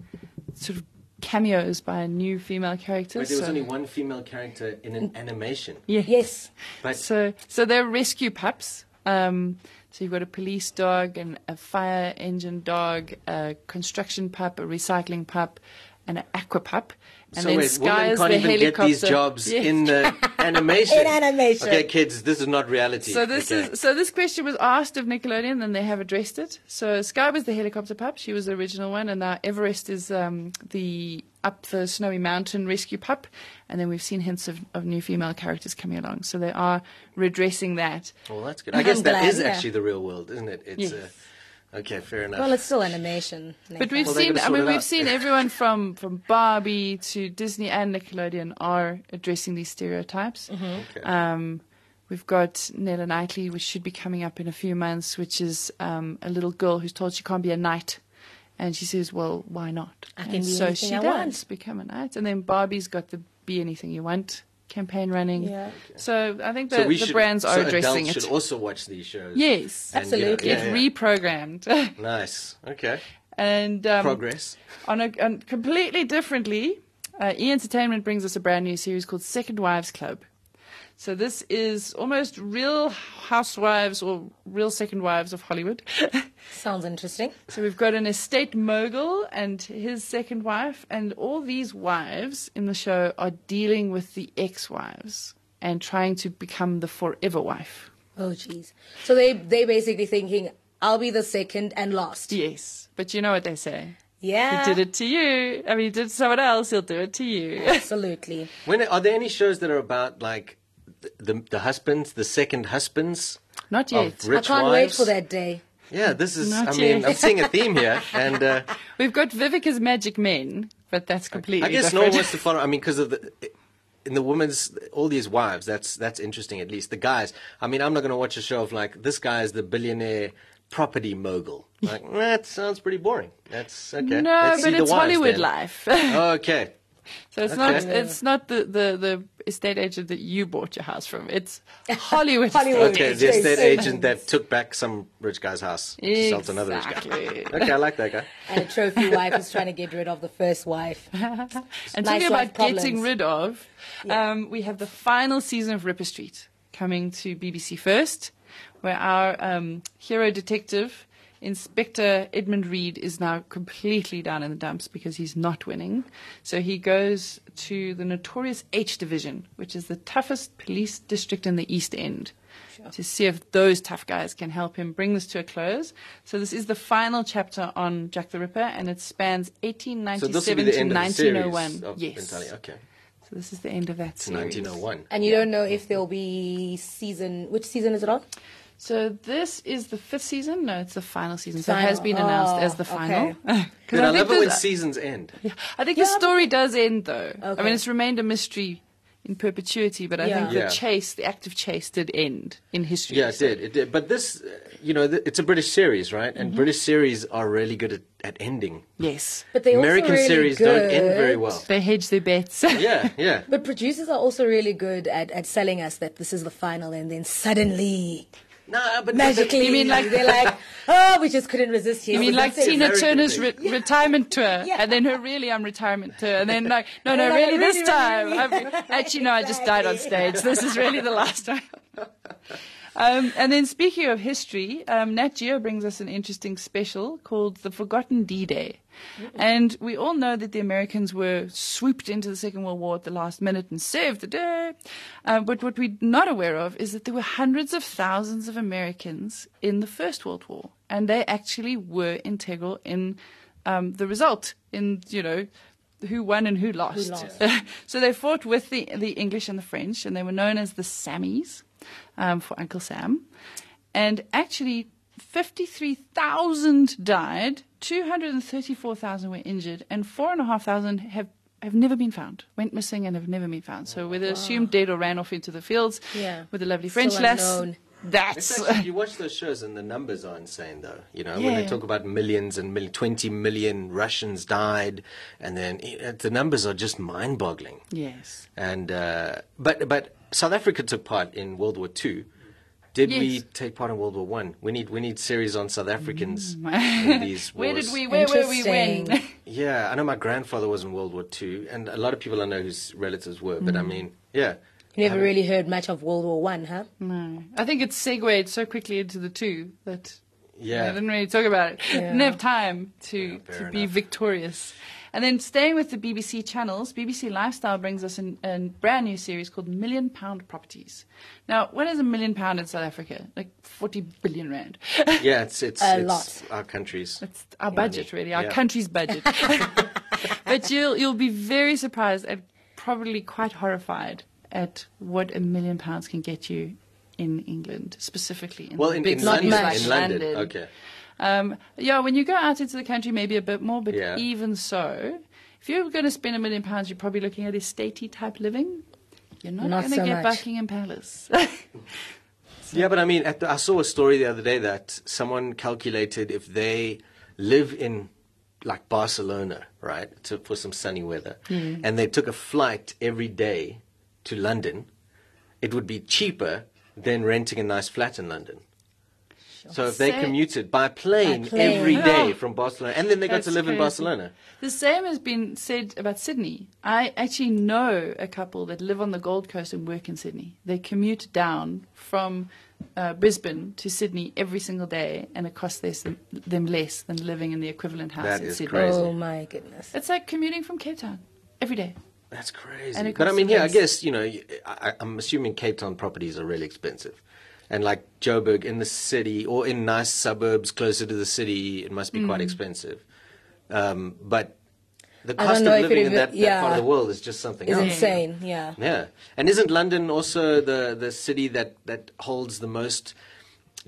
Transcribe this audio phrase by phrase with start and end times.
[0.53, 0.83] sort of
[1.21, 3.21] cameos by a new female characters.
[3.21, 5.77] But there was so- only one female character in an animation.
[5.87, 6.01] yeah.
[6.05, 6.51] Yes,
[6.83, 8.83] But So, so they're rescue pups.
[9.05, 9.57] Um,
[9.91, 14.63] so you've got a police dog and a fire engine dog, a construction pup, a
[14.63, 15.59] recycling pup,
[16.07, 16.93] and an aqua pup.
[17.33, 18.81] And so then wait, Sky women can't the even helicopter.
[18.81, 19.65] get these jobs Yes.
[19.65, 20.99] in the animation.
[20.99, 21.67] In animation.
[21.69, 23.13] Okay, kids, this is not reality.
[23.13, 23.71] So this okay.
[23.71, 26.59] is so this question was asked of Nickelodeon, and they have addressed it.
[26.67, 30.11] So Sky was the helicopter pup; she was the original one, and now Everest is
[30.11, 33.27] um, the up the snowy mountain rescue pup.
[33.69, 36.23] And then we've seen hints of, of new female characters coming along.
[36.23, 36.81] So they are
[37.15, 38.11] redressing that.
[38.29, 38.75] Well, that's good.
[38.75, 39.45] I guess that glad, is yeah.
[39.47, 40.63] actually the real world, isn't it?
[40.65, 40.93] It's Yes.
[40.93, 41.07] uh,
[41.73, 41.99] okay.
[41.99, 42.39] Fair enough.
[42.39, 43.55] well, it's still animation.
[43.69, 47.93] But we've Well, seen, I mean, we've seen everyone from, from Barbie to Disney and
[47.95, 50.49] Nickelodeon are addressing these stereotypes.
[50.51, 51.01] Okay.
[51.03, 51.61] Um,
[52.09, 55.71] we've got Nella Knightley, which should be coming up in a few months, which is
[55.79, 57.99] um, a little girl who's told she can't be a knight.
[58.59, 60.07] And she says, well, why not?
[60.17, 61.47] I can and be so anything she I does want.
[61.47, 62.15] become a knight.
[62.15, 65.43] And then Barbie's got the Be Anything You Want campaign running.
[65.43, 65.69] Yeah.
[65.95, 68.21] So I think so the, we the should, brands are so addressing adults it.
[68.23, 69.35] should also watch these shows.
[69.37, 69.91] yes.
[69.93, 70.47] And, you know, Absolutely.
[70.47, 70.89] Get yeah, yeah.
[70.89, 71.97] reprogrammed.
[71.99, 72.55] Nice.
[72.67, 72.99] Okay.
[73.37, 74.57] and um, Progress.
[74.87, 76.79] on a on completely differently,
[77.19, 80.19] uh, E Entertainment brings us a brand new series called Second Wives Club.
[81.01, 85.81] So this is almost real housewives or real second wives of Hollywood.
[86.51, 87.31] Sounds interesting.
[87.47, 92.67] so we've got an estate mogul and his second wife, and all these wives in
[92.67, 97.89] the show are dealing with the ex-wives and trying to become the forever wife.
[98.15, 98.71] Oh, jeez.
[99.03, 100.51] So they they basically thinking,
[100.83, 103.95] "I'll be the second and last." Yes, but you know what they say.
[104.19, 104.59] Yeah.
[104.59, 105.63] He did it to you.
[105.67, 106.69] I mean, he did it to someone else.
[106.69, 107.63] He'll do it to you.
[107.65, 108.49] Absolutely.
[108.65, 110.59] When are there any shows that are about like
[111.01, 113.39] the the, the husbands, the second husbands
[113.69, 114.23] Not of yet.
[114.25, 114.73] rich I can't wives?
[114.73, 115.61] wait for that day.
[115.89, 116.49] Yeah, this is.
[116.49, 117.09] Not I mean, yet.
[117.09, 118.61] I'm seeing a theme here, and uh,
[118.97, 122.59] We've got Vivica's Magic Men, but that's completely I guess no one wants to follow.
[122.59, 123.31] I mean, because of the
[124.05, 125.65] in the women's all these wives.
[125.65, 126.59] That's that's interesting.
[126.61, 127.33] At least the guys.
[127.59, 129.63] I mean, I'm not going to watch a show of like this guy is the
[129.63, 130.31] billionaire
[130.69, 131.67] property mogul.
[131.81, 133.31] Like that sounds pretty boring.
[133.49, 134.21] That's okay.
[134.21, 135.41] no, Let's but see the it's wives Hollywood then.
[135.41, 135.87] life.
[136.37, 136.73] Okay.
[137.31, 137.61] so it's Okay.
[137.61, 141.29] not it's not the, the, the estate agent that you bought your house from.
[141.29, 142.51] It's Hollywood.
[142.51, 142.91] Hollywood.
[142.91, 143.19] estate Okay, agent.
[143.19, 146.83] the estate agent that took back some rich guy's house to sell to another rich
[146.83, 146.91] guy.
[146.91, 147.45] Exactly.
[147.61, 148.25] Okay, I like that guy.
[148.49, 151.09] And a trophy wife is trying to get rid of the first wife.
[151.13, 153.67] And Nice talking life about getting rid of,
[154.09, 158.31] um, we have the final season of Ripper Street coming to BBC First,
[158.81, 161.05] where our um, hero detective,
[161.41, 166.03] Inspector Edmund Reid, is now completely down in the dumps because he's not winning.
[166.43, 171.55] So he goes to the notorious H Division, which is the toughest police district in
[171.55, 172.31] the East End.
[172.93, 175.93] To see if those tough guys can help him bring this to a close.
[176.25, 180.47] So this is the final chapter on Jack the Ripper, and it spans So this
[180.47, 181.91] will 1897 be the to end of the series 1901.
[181.91, 182.33] of oh yes.
[182.33, 182.47] Italy.
[182.53, 182.73] Okay.
[183.29, 184.57] So this is the end of that It's series.
[184.57, 185.05] 1901.
[185.11, 187.51] And you don't know if there'll be season.
[187.51, 188.21] Which season is it on?
[188.81, 190.65] So this is the fifth season.
[190.65, 191.61] No, it's the final season.
[191.61, 193.29] So it has been announced Oh, as the final.
[193.29, 193.35] okay.
[193.87, 195.31] 'Cause Dude, I, think love it when there's- seasons end.
[195.77, 197.31] I think the story does end though.
[197.43, 198.81] I mean, it's remained a mystery
[199.23, 200.35] in perpetuity, but I Yeah.
[200.39, 200.67] think the Yeah.
[200.69, 203.17] chase, the active chase, did end in history.
[203.17, 203.61] Yeah, it did.
[203.61, 203.91] It did.
[203.91, 204.47] But this, uh,
[204.81, 206.33] you know, th- it's a British series, right?
[206.33, 206.41] Mm-hmm.
[206.41, 208.81] And British series are really good at, at ending.
[208.97, 210.65] Yes, But they American also really series good.
[210.65, 211.63] don't end very well.
[211.67, 212.63] they hedge their bets.
[212.87, 213.43] Yeah, yeah.
[213.47, 216.91] But producers are also really good at, at selling us that this is the final,
[216.91, 218.27] and then suddenly,
[218.71, 220.55] No, but magically, You mean like- they're like,
[220.87, 222.13] oh, we just couldn't resist you.
[222.15, 222.55] You mean like.
[222.55, 223.71] Tina American Turner's re- thing.
[223.71, 224.77] retirement tour, Yeah.
[224.79, 227.57] and then her really I'm retirement tour, and then like, no, no, And then really,
[227.57, 228.25] this really, time.
[228.27, 228.65] really, really.
[228.65, 230.41] I've- actually, no, I just died on stage.
[230.41, 231.61] This is really the last time.
[232.95, 237.57] Um, and then speaking of history, um, Nat Geo brings us an interesting special called
[237.57, 238.79] The Forgotten D-Day.
[239.35, 243.03] And we all know that the Americans were swooped into the Second World War at
[243.03, 244.73] the last minute and saved the day.
[245.23, 248.57] Uh, but what we're not aware of is that there were hundreds of thousands of
[248.57, 250.71] Americans in the First World War.
[250.89, 253.17] And they actually were integral in
[253.65, 255.47] um, the result, in, you know,
[256.09, 257.11] who won and who lost.
[257.11, 257.41] lost.
[257.87, 260.73] so they fought with the, the English and the French, and they were known as
[260.73, 261.63] the Sammies
[262.17, 263.21] um, for Uncle Sam.
[263.93, 264.87] And actually,
[265.19, 271.27] 53,000 died, 234,000 were injured, and 4,500 have,
[271.61, 273.87] have never been found, went missing and have never been found.
[273.87, 276.45] So whether assumed dead or ran off into the fields Yeah.
[276.51, 277.41] with a lovely French lass,
[278.03, 278.59] that's.
[278.59, 281.01] actually, you watch those shows and the numbers are insane, though.
[281.13, 285.03] You know, when they talk about millions and mil- 20 million Russians died,
[285.39, 287.81] and then eh, the numbers are just mind-boggling.
[287.91, 288.47] yes.
[288.57, 292.25] And uh, but but South Africa took part in World War Two.
[292.93, 294.55] Did we take part in World War One?
[294.59, 297.55] We need we need series on South Africans in these wars.
[297.55, 299.23] Where did we, where were we when?
[299.45, 302.41] Yeah, I know my grandfather was in World War Two, and a lot of people
[302.41, 303.59] I know whose relatives were.
[303.61, 304.55] But I mean, yeah,
[304.95, 306.83] You never really heard much of World War One, huh?
[306.99, 307.43] no.
[307.57, 310.19] I think it segued so quickly into the two that
[310.59, 310.83] yeah.
[310.85, 311.79] I didn't really talk about it.
[311.93, 311.99] Yeah.
[312.01, 313.17] Didn't have time to,
[313.49, 313.91] Yeah, to be enough.
[313.93, 314.73] victorious.
[315.13, 319.17] And then staying with the BBC channels, BBC Lifestyle brings us an- a brand new
[319.17, 321.05] series called Million Pound Properties.
[321.49, 323.27] Now, what is a million pound in South Africa?
[323.35, 324.77] Like 40 billion rand.
[325.21, 326.43] Yeah, it's it's, A it's lot.
[326.57, 327.21] our country's.
[327.21, 328.51] It's our budget, really, our Yeah.
[328.51, 329.23] country's budget.
[330.45, 332.43] but you'll you'll be very surprised and
[332.77, 336.75] probably quite horrified at what a million pounds can get you
[337.17, 339.73] in England, specifically in Well, the in, big in Not cities London, much.
[339.73, 340.37] like in London, London.
[340.43, 340.67] okay.
[341.19, 344.17] Um, yeah, when you go out into the country, maybe a bit more, but Yeah.
[344.17, 345.19] even so,
[345.61, 348.81] if you're going to spend a million pounds, you're probably looking at estatey type living.
[349.43, 350.37] You're not, Not going to so get much.
[350.37, 351.29] Buckingham Palace.
[352.73, 355.53] Yeah, but I mean, at the, I saw a story the other day that someone
[355.55, 356.99] calculated if they
[357.37, 358.07] live in
[358.63, 361.81] like Barcelona, right, to, for some sunny weather, Hmm.
[361.83, 363.79] and they took a flight every day
[364.25, 364.85] to London,
[365.61, 366.65] it would be cheaper
[366.97, 368.59] than renting a nice flat in London.
[369.69, 371.71] So if they Say- commuted by plane, By plane.
[371.77, 372.33] every day Oh.
[372.33, 373.77] from Barcelona, and then they got to live in.
[373.77, 374.31] Barcelona.
[374.59, 376.67] The same has been said about Sydney.
[376.83, 380.57] I actually know a couple that live on the Gold Coast and work in Sydney.
[380.65, 382.49] They commute down from
[382.97, 387.17] uh, Brisbane to Sydney every single day, and it costs less than, them less than
[387.23, 388.71] living in the equivalent house That in is Sydney.
[388.71, 388.97] Crazy.
[388.97, 389.91] Oh my goodness.
[389.93, 391.19] It's like commuting from Cape Town
[391.61, 391.93] every day.
[392.31, 393.11] That's crazy.
[393.11, 394.31] But I mean, yeah, I guess you know,
[394.99, 397.21] I'm assuming Cape Town properties are really expensive,
[397.69, 401.91] and like Joburg in the city or in nice suburbs closer to the city, it
[401.91, 402.27] must be Mm.
[402.27, 403.03] quite expensive.
[403.69, 404.57] Um, but
[405.25, 406.61] the cost of living in that, that yeah.
[406.61, 407.91] part of the world is just something It's else.
[407.93, 408.73] insane, yeah.
[408.77, 409.05] Yeah,
[409.37, 413.13] and isn't London also the the city that that holds the most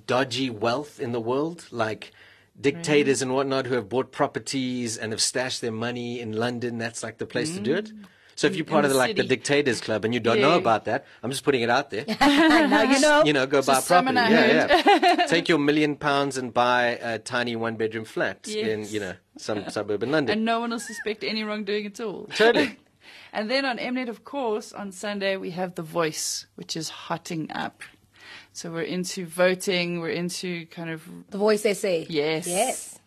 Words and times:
dodgy 0.06 0.50
wealth 0.50 1.00
in 1.00 1.14
the 1.14 1.22
world? 1.22 1.66
Like 1.72 2.12
dictators 2.60 3.22
and 3.22 3.34
whatnot 3.34 3.66
who 3.68 3.76
have 3.76 3.88
bought 3.90 4.12
properties 4.12 4.98
and 4.98 5.12
have 5.14 5.22
stashed 5.22 5.62
their 5.62 5.72
money 5.72 6.20
in 6.20 6.34
London. 6.34 6.78
That's 6.78 7.02
like 7.04 7.18
the 7.20 7.26
place 7.26 7.54
to 7.56 7.62
do 7.62 7.74
it. 7.76 7.92
So 8.36 8.48
if 8.48 8.56
you're 8.56 8.66
part 8.66 8.86
of 8.86 8.90
the 8.90 8.94
the, 8.94 8.98
like 8.98 9.16
the 9.16 9.24
dictators 9.24 9.82
club 9.82 10.06
and 10.06 10.14
you 10.14 10.20
don't 10.20 10.40
know 10.40 10.58
about 10.58 10.86
that, 10.86 11.06
I'm 11.22 11.30
just 11.30 11.44
putting 11.44 11.62
it 11.62 11.70
out 11.70 11.90
there. 11.90 12.06
now 12.22 12.84
you 12.84 13.00
know. 13.00 13.24
you 13.26 13.34
know, 13.34 13.46
go 13.46 13.62
buy 13.62 13.80
a 13.80 13.82
property. 13.82 14.18
I 14.18 14.30
Yeah, 14.30 14.84
yeah. 14.86 15.26
Take 15.28 15.50
your 15.50 15.58
million 15.58 15.96
pounds 15.96 16.38
and 16.38 16.54
buy 16.54 17.00
a 17.02 17.20
tiny 17.20 17.56
one 17.56 17.76
bedroom 17.76 18.06
flat 18.06 18.48
in 18.48 18.88
you 18.88 19.00
know 19.00 19.14
some 19.38 19.70
suburb 19.70 20.04
in 20.04 20.12
London. 20.12 20.38
And 20.38 20.46
no 20.46 20.60
one 20.60 20.70
will 20.72 20.80
suspect 20.80 21.24
any 21.24 21.44
wrongdoing 21.44 21.86
at 21.86 22.00
all. 22.00 22.30
Totally. 22.36 22.78
and 23.34 23.50
then 23.50 23.66
on 23.66 23.78
Mnet, 23.78 24.10
of 24.10 24.24
course, 24.24 24.74
on 24.74 24.92
Sunday, 24.92 25.38
we 25.38 25.52
have 25.52 25.76
The 25.76 25.82
Voice, 25.82 26.46
which 26.56 26.78
is 26.78 26.90
hotting 26.90 27.52
up. 27.52 27.82
So 28.52 28.72
we're 28.72 28.84
into 28.84 29.26
voting, 29.26 30.00
we're 30.00 30.10
into 30.10 30.68
kind 30.68 30.92
of 30.92 31.04
The 31.30 31.40
voice 31.40 31.64
they 31.64 31.74
say. 31.74 32.06
Yes. 32.08 32.48
Yes. 32.48 33.00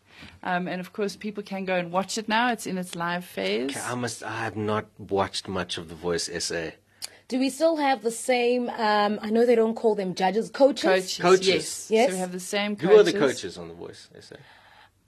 Um, 0.47 0.69
and 0.69 0.81
of 0.81 0.93
course, 0.93 1.17
people 1.17 1.43
can 1.43 1.65
go 1.65 1.75
and 1.75 1.91
watch 1.91 2.17
it 2.19 2.29
now. 2.29 2.53
It's 2.53 2.67
in 2.67 2.79
its 2.79 2.95
live 2.95 3.25
phase. 3.25 3.77
I 3.77 3.97
must. 3.97 4.23
I 4.23 4.45
have 4.45 4.57
not 4.57 4.87
watched 4.97 5.49
much 5.49 5.77
of 5.77 5.89
the 5.89 5.97
Voice 5.97 6.31
SA. 6.39 6.71
Do 7.27 7.41
we 7.41 7.51
still 7.51 7.77
have 7.77 8.03
the 8.03 8.13
same? 8.13 8.71
Um, 8.71 9.19
I 9.21 9.31
know 9.31 9.45
they 9.45 9.57
don't 9.57 9.75
call 9.75 9.97
them 9.97 10.15
judges, 10.15 10.49
coaches. 10.49 10.85
Coaches. 10.85 11.19
Coaches. 11.19 11.47
Yes. 11.49 11.91
Yes. 11.91 12.09
So 12.11 12.15
we 12.15 12.21
have 12.21 12.31
the 12.31 12.39
same 12.39 12.77
coaches. 12.77 12.91
Who 12.91 13.01
are 13.01 13.03
the 13.03 13.19
coaches 13.19 13.59
on 13.59 13.67
the 13.67 13.75
Voice 13.75 14.09
SA? 14.21 14.37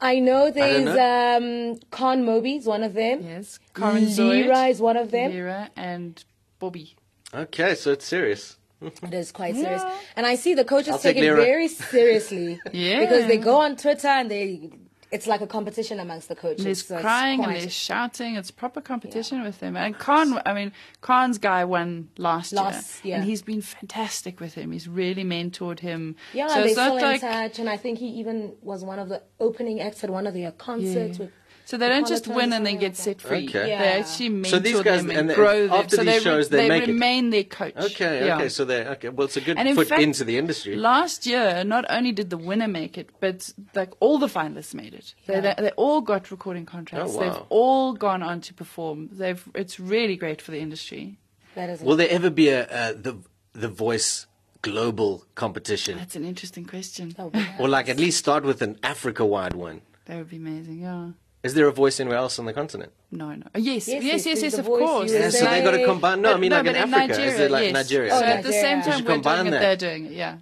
I 0.00 0.18
know 0.18 0.50
there's 0.50 0.84
don't 0.84 1.74
um, 1.74 1.80
Kahn 1.92 2.24
Morbee's 2.24 2.66
one 2.66 2.82
of 2.82 2.94
them. 2.94 3.22
Yes. 3.22 3.60
Karen 3.74 4.06
Zoid, 4.06 4.44
Lira 4.44 4.62
is 4.66 4.80
one 4.80 4.96
of 4.96 5.12
them. 5.12 5.30
Lira 5.30 5.70
and 5.76 6.24
Bobby. 6.58 6.96
Okay, 7.32 7.76
so 7.76 7.92
it's 7.92 8.06
serious. 8.06 8.56
It 8.80 9.14
is 9.14 9.32
quite 9.32 9.56
serious. 9.56 9.82
And 10.16 10.24
I 10.24 10.36
see 10.36 10.54
the 10.54 10.64
coaches 10.64 10.94
I'll 10.94 10.98
take 10.98 11.16
take 11.16 11.24
it 11.24 11.34
very 11.34 11.68
seriously. 11.68 12.60
Yeah. 12.72 13.00
Because 13.00 13.26
they 13.26 13.38
go 13.38 13.56
on 13.60 13.76
Twitter 13.76 14.06
and 14.06 14.30
they 14.30 14.70
it's 15.10 15.26
like 15.26 15.40
a 15.40 15.46
competition 15.46 16.00
amongst 16.00 16.28
the 16.28 16.36
coaches. 16.36 16.64
There's 16.64 16.86
so 16.86 17.00
crying 17.00 17.42
and 17.42 17.54
there's 17.56 17.72
shouting. 17.72 18.36
It's 18.36 18.50
proper 18.50 18.80
competition 18.80 19.42
with 19.42 19.58
them. 19.60 19.76
And 19.76 19.98
Kahn, 19.98 20.40
I 20.44 20.52
mean, 20.52 20.72
Kahn's 21.00 21.38
guy 21.38 21.64
won 21.64 22.10
last, 22.18 22.52
Last 22.52 23.04
year, 23.04 23.10
year. 23.10 23.16
and 23.16 23.24
he's 23.24 23.42
been 23.42 23.62
fantastic 23.62 24.40
with 24.40 24.54
him. 24.54 24.72
He's 24.72 24.88
really 24.88 25.24
mentored 25.24 25.80
him. 25.80 26.16
Yeah, 26.32 26.48
so 26.48 26.54
they're 26.54 26.64
it's 26.64 26.72
still 26.74 26.96
in 26.96 27.02
like 27.02 27.20
touch, 27.20 27.58
and 27.58 27.68
I 27.70 27.76
think 27.76 27.98
he 27.98 28.06
even 28.08 28.54
was 28.62 28.84
one 28.84 28.98
of 28.98 29.08
the 29.08 29.22
opening 29.40 29.80
acts 29.80 30.04
at 30.04 30.10
one 30.10 30.26
of 30.26 30.34
their 30.34 30.52
concerts. 30.52 31.18
Yeah. 31.18 31.24
With 31.24 31.32
so 31.68 31.76
they 31.76 31.88
don't 31.90 32.08
just 32.08 32.26
win 32.26 32.50
and 32.54 32.64
then 32.66 32.78
get 32.78 32.96
set 32.96 33.20
free. 33.20 33.46
Okay. 33.46 33.64
They 33.64 33.68
Yeah. 33.68 34.00
actually 34.00 34.30
mentor 34.30 34.50
So 34.50 34.58
these 34.58 34.80
guys- 34.80 35.02
them 35.02 35.10
and 35.10 35.18
and 35.20 35.28
then 35.30 35.36
grow 35.36 35.58
them. 35.66 35.76
after 35.80 35.96
so 35.96 36.02
these 36.04 36.14
they, 36.14 36.20
shows, 36.20 36.48
they 36.48 36.66
make 36.66 36.84
it. 36.84 36.88
remain 36.94 37.28
their 37.28 37.44
coach. 37.44 37.76
Okay, 37.88 38.14
Yeah. 38.26 38.36
okay. 38.36 38.48
So 38.48 38.64
they 38.64 38.80
okay. 38.94 39.10
Well, 39.10 39.26
it's 39.28 39.36
a 39.36 39.42
good 39.42 39.58
And 39.58 39.68
in 39.68 39.74
foot 39.74 39.88
fact, 39.88 40.00
into 40.00 40.24
the 40.24 40.38
industry. 40.38 40.76
Last 40.76 41.26
year, 41.26 41.64
not 41.74 41.84
only 41.96 42.12
did 42.20 42.28
the 42.30 42.38
winner 42.38 42.68
make 42.80 42.96
it, 43.02 43.10
but 43.20 43.52
like 43.74 43.90
all 44.00 44.16
the 44.18 44.28
finalists 44.38 44.72
made 44.82 44.94
it. 44.94 45.14
They, 45.26 45.40
they, 45.40 45.54
they 45.64 45.72
all 45.84 46.00
got 46.00 46.30
recording 46.30 46.64
contracts. 46.64 47.12
Oh, 47.12 47.16
wow. 47.18 47.22
They've 47.22 47.42
all 47.50 47.92
gone 47.92 48.22
on 48.22 48.40
to 48.46 48.54
perform. 48.54 49.10
They've. 49.12 49.42
It's 49.54 49.78
really 49.78 50.16
great 50.16 50.40
for 50.40 50.52
the 50.52 50.60
industry. 50.60 51.18
That 51.54 51.68
is 51.68 51.82
Will 51.82 51.96
there 51.96 52.08
ever 52.18 52.30
be 52.30 52.48
a 52.48 52.60
uh, 52.66 52.92
the 53.06 53.14
the 53.52 53.68
voice 53.68 54.26
global 54.62 55.24
competition, 55.34 55.98
That's 55.98 56.16
an 56.16 56.24
interesting 56.24 56.64
question. 56.64 57.14
Oh, 57.18 57.30
yeah. 57.34 57.56
or 57.60 57.68
like 57.68 57.88
at 57.90 57.98
least 57.98 58.18
start 58.18 58.42
with 58.44 58.62
an 58.62 58.78
Africa 58.82 59.24
wide 59.26 59.54
one? 59.54 59.82
That 60.06 60.16
would 60.18 60.30
be 60.30 60.36
amazing. 60.36 60.80
Yeah. 60.80 61.10
Is 61.42 61.54
there 61.54 61.68
a 61.68 61.72
voice 61.72 62.00
anywhere 62.00 62.18
else 62.18 62.38
on 62.40 62.46
the 62.46 62.52
continent? 62.52 62.92
No, 63.12 63.32
no. 63.34 63.46
Yes, 63.54 63.86
Yes, 63.86 63.88
yes, 63.88 64.04
yes, 64.04 64.04
yes, 64.04 64.24
there's 64.24 64.42
yes, 64.42 64.52
The 64.54 64.60
of 64.60 64.66
course. 64.66 65.10
USA. 65.12 65.20
Yeah, 65.24 65.30
so 65.30 65.44
they 65.50 65.62
got 65.62 65.70
to 65.70 65.84
combine. 65.84 66.20
No, 66.20 66.34
I 66.34 66.36
mean 66.36 66.50
no, 66.50 66.56
like 66.56 66.66
in 66.66 66.76
in 66.76 66.82
Africa. 66.82 67.06
Nigeria, 67.08 67.32
Is 67.32 67.40
it 67.40 67.50
like 67.50 67.64
yes. 67.64 67.72
Nigeria? 67.74 68.10
Oh, 68.14 68.18
So 68.18 68.24
at 68.24 68.42
the 68.42 68.52
same 68.52 68.82
time 68.82 69.04
we're 69.04 69.12
combine 69.12 69.44
doing 69.44 69.54
it, 69.54 69.60
they're 69.60 69.76
doing 69.76 70.06
it. 70.06 70.12
Yeah. 70.12 70.38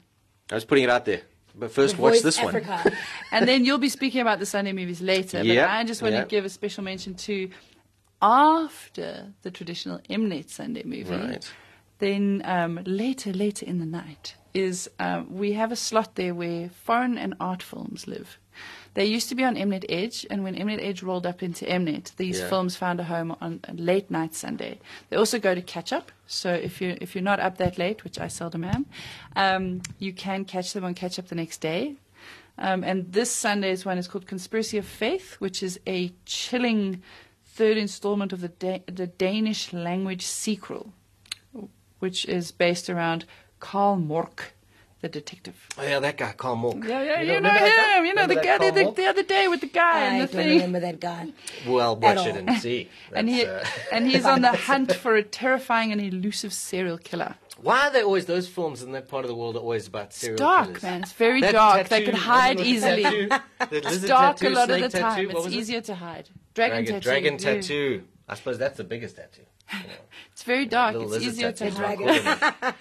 I 0.51 0.55
was 0.55 0.65
putting 0.65 0.85
it 0.85 0.91
out 0.91 1.05
there, 1.05 1.23
but 1.55 1.71
first 1.71 1.97
The 1.97 2.03
watch 2.03 2.21
this 2.23 2.39
Africa. 2.39 2.81
one. 2.85 2.97
And 3.33 3.47
then 3.49 3.65
you'll 3.67 3.79
be 3.79 3.91
speaking 3.91 4.21
about 4.23 4.39
the 4.39 4.47
Sunday 4.47 4.73
movies 4.73 5.01
later. 5.03 5.39
But 5.39 5.47
Yeah, 5.47 5.71
I 5.71 5.85
just 5.85 6.01
want 6.03 6.15
yeah. 6.15 6.23
to 6.23 6.27
give 6.29 6.45
a 6.47 6.49
special 6.49 6.83
mention 6.85 7.15
to 7.27 7.51
after 8.23 9.33
the 9.43 9.51
traditional 9.51 9.99
Mnet 10.09 10.49
Sunday 10.51 10.83
movie. 10.85 11.11
Right. 11.15 11.51
Then 11.99 12.43
um, 12.45 12.81
later, 12.87 13.33
later 13.33 13.65
in 13.67 13.79
the 13.79 13.87
night 13.87 14.35
is 14.55 14.89
um, 14.99 15.27
we 15.31 15.53
have 15.53 15.73
a 15.73 15.77
slot 15.77 16.15
there 16.15 16.35
where 16.35 16.71
foreign 16.71 17.19
and 17.19 17.35
art 17.41 17.63
films 17.63 18.07
live. 18.07 18.39
They 18.97 19.05
used 19.05 19.29
to 19.29 19.35
be 19.35 19.45
on 19.45 19.57
Mnet 19.57 19.85
Edge, 19.91 20.27
and 20.31 20.43
when 20.43 20.55
Mnet 20.57 20.83
Edge 20.83 21.03
rolled 21.03 21.27
up 21.27 21.43
into 21.43 21.67
Mnet, 21.67 22.17
these 22.17 22.39
Yeah. 22.41 22.49
films 22.49 22.77
found 22.77 22.99
a 22.99 23.05
home 23.05 23.37
on 23.43 23.61
a 23.65 23.75
late 23.75 24.11
night 24.11 24.35
Sunday. 24.35 24.79
They 25.11 25.17
also 25.19 25.39
go 25.39 25.55
to 25.55 25.61
catch 25.61 25.93
up. 25.93 26.11
So 26.27 26.49
if 26.55 26.81
you 26.81 26.97
if 27.01 27.15
you're 27.15 27.23
not 27.33 27.39
up 27.39 27.59
that 27.59 27.77
late, 27.77 28.05
which 28.05 28.19
I 28.19 28.29
seldom 28.29 28.65
am, 28.65 28.87
um, 29.45 29.83
you 29.99 30.15
can 30.15 30.47
catch 30.47 30.73
them 30.73 30.83
on 30.85 30.95
catch 30.95 31.19
up 31.19 31.29
the 31.29 31.35
next 31.35 31.59
day. 31.61 31.97
Um, 32.57 32.83
and 32.85 33.13
this 33.13 33.31
Sunday's 33.31 33.85
one 33.85 33.99
is 33.99 34.09
called 34.09 34.27
Conspiracy 34.27 34.79
of 34.79 34.87
Faith, 34.87 35.37
which 35.41 35.63
is 35.63 35.79
a 35.87 36.11
chilling 36.25 37.03
third 37.45 37.77
installment 37.77 38.33
of 38.33 38.41
the 38.41 38.49
da- 38.49 38.83
the 38.87 39.07
Danish 39.07 39.75
language 39.75 40.25
sequel, 40.25 40.95
which 41.99 42.25
is 42.25 42.51
based 42.51 42.89
around 42.89 43.27
Carl 43.61 43.99
Mørck, 43.99 44.53
the 45.03 45.09
detective. 45.09 45.55
Oh 45.79 45.83
yeah, 45.83 45.99
that 46.01 46.17
guy, 46.17 46.33
Carl 46.33 46.57
Mørck. 46.57 46.89
Yeah, 46.89 47.03
yeah, 47.03 47.21
you, 47.21 47.27
know 47.27 47.35
remember 47.35 47.59
guy? 47.61 47.67
him. 47.99 48.05
You 48.07 48.15
know 48.15 48.23
Remember 48.23 48.35
the 48.35 48.41
guy 48.41 48.59
Carl 48.59 48.73
the, 48.73 49.03
the 49.03 49.07
other 49.07 49.23
day 49.23 49.49
with 49.49 49.61
the 49.61 49.67
guy 49.67 50.01
I 50.01 50.05
and 50.05 50.15
the 50.23 50.27
don't 50.33 50.43
thing. 50.43 50.49
remember 50.57 50.81
that 50.81 51.01
guy. 51.01 51.33
Well, 51.67 51.97
watch 51.97 52.27
it 52.27 52.37
and 52.37 52.59
see. 52.59 52.89
And 53.15 53.29
he 53.29 53.45
uh, 53.45 53.65
and 53.93 54.09
he's 54.11 54.25
on 54.25 54.41
the 54.43 54.53
hunt 54.69 54.93
for 54.95 55.15
a 55.17 55.23
terrifying 55.23 55.93
and 55.93 56.01
elusive 56.01 56.53
serial 56.53 56.99
killer. 56.99 57.35
Why 57.61 57.87
are 57.89 57.91
they 57.91 58.03
always 58.03 58.27
those 58.27 58.49
films 58.49 58.83
in 58.83 58.93
that 58.93 59.09
part 59.09 59.25
of 59.25 59.29
the 59.29 59.35
world 59.35 59.57
are 59.57 59.61
always 59.61 59.87
about 59.87 60.13
serial 60.13 60.37
Dark, 60.37 60.67
killers? 60.67 60.83
man. 60.83 61.03
It's 61.03 61.13
very 61.13 61.41
That 61.41 61.53
dark. 61.53 61.89
They 61.89 62.03
can 62.03 62.15
hide 62.15 62.57
woman 62.59 62.73
with 62.75 62.83
the 62.83 62.99
easily. 62.99 63.03
tattoo, 63.31 63.45
It's 63.97 64.03
dark 64.07 64.37
tattoo, 64.37 64.53
a 64.53 64.55
lot 64.55 64.71
of 64.71 64.77
snake 64.79 64.91
the 64.93 64.99
time. 64.99 65.27
what 65.29 65.37
It's 65.37 65.45
was 65.47 65.55
it? 65.55 65.59
easier 65.61 65.81
to 65.81 65.95
hide. 65.95 66.29
Dragon, 66.55 66.85
Dragon, 66.85 66.93
tattoo. 67.01 67.01
dragon 67.09 67.33
yeah. 67.35 67.39
tattoo. 67.61 68.03
I 68.29 68.35
suppose 68.35 68.59
that's 68.59 68.77
the 68.77 68.85
biggest 68.85 69.17
tattoo. 69.17 69.43
It's 70.33 70.43
very 70.43 70.67
dark. 70.67 70.97
It's 70.99 71.17
easier 71.25 71.53
to 71.53 71.71
hide. 71.71 72.75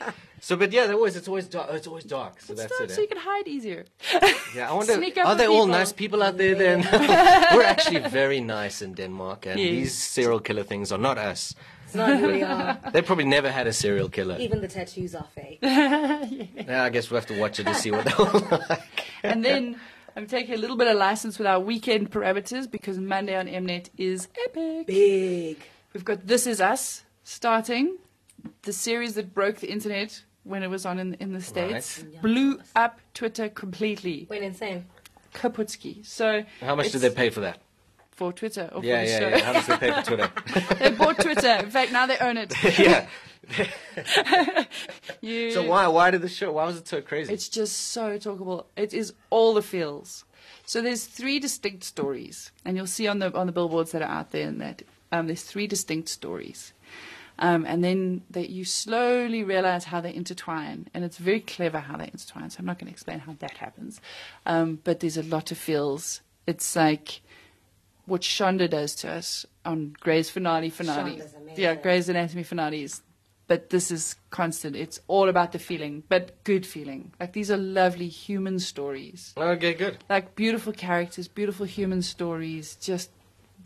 Is 0.45 0.51
what 0.51 0.62
I 0.62 0.67
call 0.67 0.67
them. 0.67 0.67
So, 0.67 0.67
but 0.67 0.71
yeah, 0.71 0.86
they're 0.88 0.95
always 0.95 1.15
it's 1.15 1.27
always 1.27 1.47
dark. 1.47 1.69
It's 1.73 1.88
always 1.88 2.03
dark. 2.05 2.41
So 2.41 2.53
It's 2.53 2.62
that's 2.62 2.77
dark, 2.77 2.89
it. 2.89 2.93
so 2.93 3.01
you 3.01 3.08
eh? 3.08 3.13
can 3.13 3.17
hide 3.21 3.47
easier. 3.47 3.86
Yeah, 4.55 4.69
I 4.69 4.73
wonder. 4.73 4.93
sneak 4.97 5.17
up 5.17 5.25
Are 5.25 5.31
on 5.31 5.38
they 5.38 5.47
all 5.47 5.67
nice 5.67 5.93
people 5.93 6.21
out 6.23 6.38
there? 6.38 6.55
Then 6.55 6.81
we're 7.55 7.63
actually 7.75 8.10
very 8.10 8.39
nice 8.41 8.86
in 8.86 8.93
Denmark, 8.95 9.45
and 9.47 9.60
Yes. 9.60 9.69
these 9.69 9.93
serial 9.93 10.39
killer 10.39 10.63
things 10.63 10.91
are 10.91 11.01
not 11.01 11.17
us. 11.17 11.55
It's 11.86 11.95
not 11.95 12.17
who 12.19 12.27
we 12.27 12.43
are. 12.43 12.77
They 12.93 13.01
probably 13.01 13.25
never 13.25 13.51
had 13.51 13.67
a 13.67 13.73
serial 13.73 14.10
killer. 14.10 14.38
Even 14.39 14.62
the 14.62 14.67
tattoos 14.67 15.15
are 15.15 15.27
fake. 15.36 15.60
Yeah, 15.62 16.84
I 16.88 16.89
guess 16.89 17.12
we'll 17.12 17.19
have 17.21 17.27
to 17.27 17.39
watch 17.39 17.60
it 17.60 17.65
to 17.67 17.73
see 17.73 17.91
what 17.91 18.05
they're 18.05 18.15
all 18.27 18.60
like. 18.69 19.03
and 19.23 19.43
then 19.45 19.75
I'm 20.15 20.27
taking 20.27 20.55
a 20.55 20.58
little 20.58 20.77
bit 20.77 20.88
of 20.88 20.97
license 20.97 21.38
with 21.39 21.47
our 21.47 21.60
weekend 21.60 22.10
parameters 22.12 22.69
because 22.69 22.97
Monday 22.99 23.36
on 23.36 23.47
Mnet 23.47 23.89
is 23.97 24.27
epic. 24.45 24.88
Big. 24.88 25.58
We've 25.93 26.05
got 26.05 26.25
This 26.27 26.47
Is 26.47 26.60
Us 26.60 27.03
starting, 27.23 27.97
the 28.63 28.73
series 28.73 29.13
that 29.15 29.34
broke 29.34 29.58
the 29.58 29.67
internet 29.71 30.23
when 30.45 30.63
it 30.63 30.69
was 30.69 30.86
on 30.86 30.99
in, 30.99 31.13
in 31.15 31.34
the 31.34 31.41
States, 31.41 31.99
Right. 32.03 32.21
blew 32.21 32.60
up 32.75 32.99
Twitter 33.13 33.49
completely. 33.49 34.25
Went 34.29 34.43
insane. 34.43 34.86
Kaputski. 35.34 36.05
So 36.05 36.45
How 36.62 36.75
much 36.75 36.91
did 36.93 37.01
they 37.01 37.10
pay 37.10 37.29
for 37.29 37.41
that? 37.41 37.60
for 38.12 38.31
Twitter 38.31 38.69
or 38.73 38.81
Yeah, 38.81 39.01
for 39.01 39.05
the 39.05 39.12
yeah, 39.12 39.19
show? 39.19 39.27
yeah. 39.27 39.39
How 39.43 39.53
much 39.53 39.65
did 39.67 39.79
they 39.81 39.91
pay 39.91 40.01
for 40.01 40.05
Twitter? 40.15 40.75
they 40.79 40.91
bought 40.91 41.19
Twitter. 41.19 41.49
In 41.65 41.69
fact, 41.69 41.91
now 41.91 42.05
they 42.05 42.17
own 42.19 42.38
it. 42.38 42.53
yeah. 42.79 43.08
You, 45.21 45.51
So 45.51 45.63
why 45.63 45.88
why 45.88 46.12
did 46.12 46.21
the 46.21 46.29
show? 46.29 46.51
Why 46.53 46.65
was 46.65 46.77
it 46.77 46.88
so 46.88 47.01
crazy? 47.01 47.34
It's 47.34 47.49
just 47.49 47.75
so 47.91 48.17
talkable. 48.17 48.65
It 48.75 48.93
is 48.93 49.13
all 49.29 49.53
the 49.53 49.62
feels. 49.62 50.23
So 50.65 50.81
there's 50.81 51.05
three 51.05 51.39
distinct 51.39 51.84
stories, 51.84 52.51
and 52.63 52.75
you'll 52.77 52.88
see 52.88 53.08
on 53.08 53.19
the 53.19 53.36
on 53.38 53.45
the 53.47 53.51
billboards 53.53 53.91
that 53.91 54.01
are 54.01 54.10
out 54.10 54.31
there 54.31 54.47
and 54.47 54.62
that 54.62 54.84
um, 55.12 55.27
there's 55.27 55.43
three 55.43 55.67
distinct 55.67 56.10
stories, 56.10 56.73
um, 57.39 57.65
and 57.65 57.84
then 57.84 58.21
that 58.30 58.50
you 58.50 58.65
slowly 58.65 59.43
realize 59.43 59.86
how 59.86 60.02
they 60.02 60.13
intertwine, 60.13 60.88
and 60.93 61.04
it's 61.04 61.17
very 61.17 61.39
clever 61.39 61.80
how 61.80 61.98
they 61.98 62.06
intertwine. 62.06 62.50
So 62.50 62.58
I'm 62.60 62.65
not 62.65 62.80
going 62.80 62.88
to 62.88 62.93
explain 62.93 63.19
how 63.19 63.36
that 63.39 63.58
happens, 63.58 64.00
um, 64.45 64.80
but 64.84 65.00
there's 65.00 65.17
a 65.17 65.24
lot 65.24 65.52
of 65.52 65.58
feels. 65.58 66.21
It's 66.48 66.76
like 66.76 67.21
what 68.06 68.21
Shonda 68.21 68.69
does 68.69 68.95
to 68.95 69.12
us 69.12 69.45
on 69.65 69.95
Grey's 70.00 70.30
finale 70.30 70.69
finale. 70.69 71.21
Yeah, 71.56 71.76
Grey's 71.76 72.10
Anatomy 72.10 72.43
finales. 72.43 73.02
But 73.48 73.69
this 73.69 73.91
is 73.91 74.15
constant. 74.32 74.76
It's 74.76 75.00
all 75.08 75.30
about 75.30 75.52
the 75.52 75.60
feeling, 75.60 76.02
but 76.10 76.43
good 76.43 76.65
feeling. 76.65 77.12
Like 77.19 77.34
these 77.34 77.52
are 77.52 77.58
lovely 77.58 78.08
human 78.08 78.58
stories. 78.58 79.34
okay, 79.38 79.76
good. 79.76 80.00
Like 80.10 80.36
beautiful 80.36 80.74
characters, 80.74 81.28
beautiful 81.28 81.67
human 81.67 82.02
stories, 82.02 82.76
just 82.78 83.12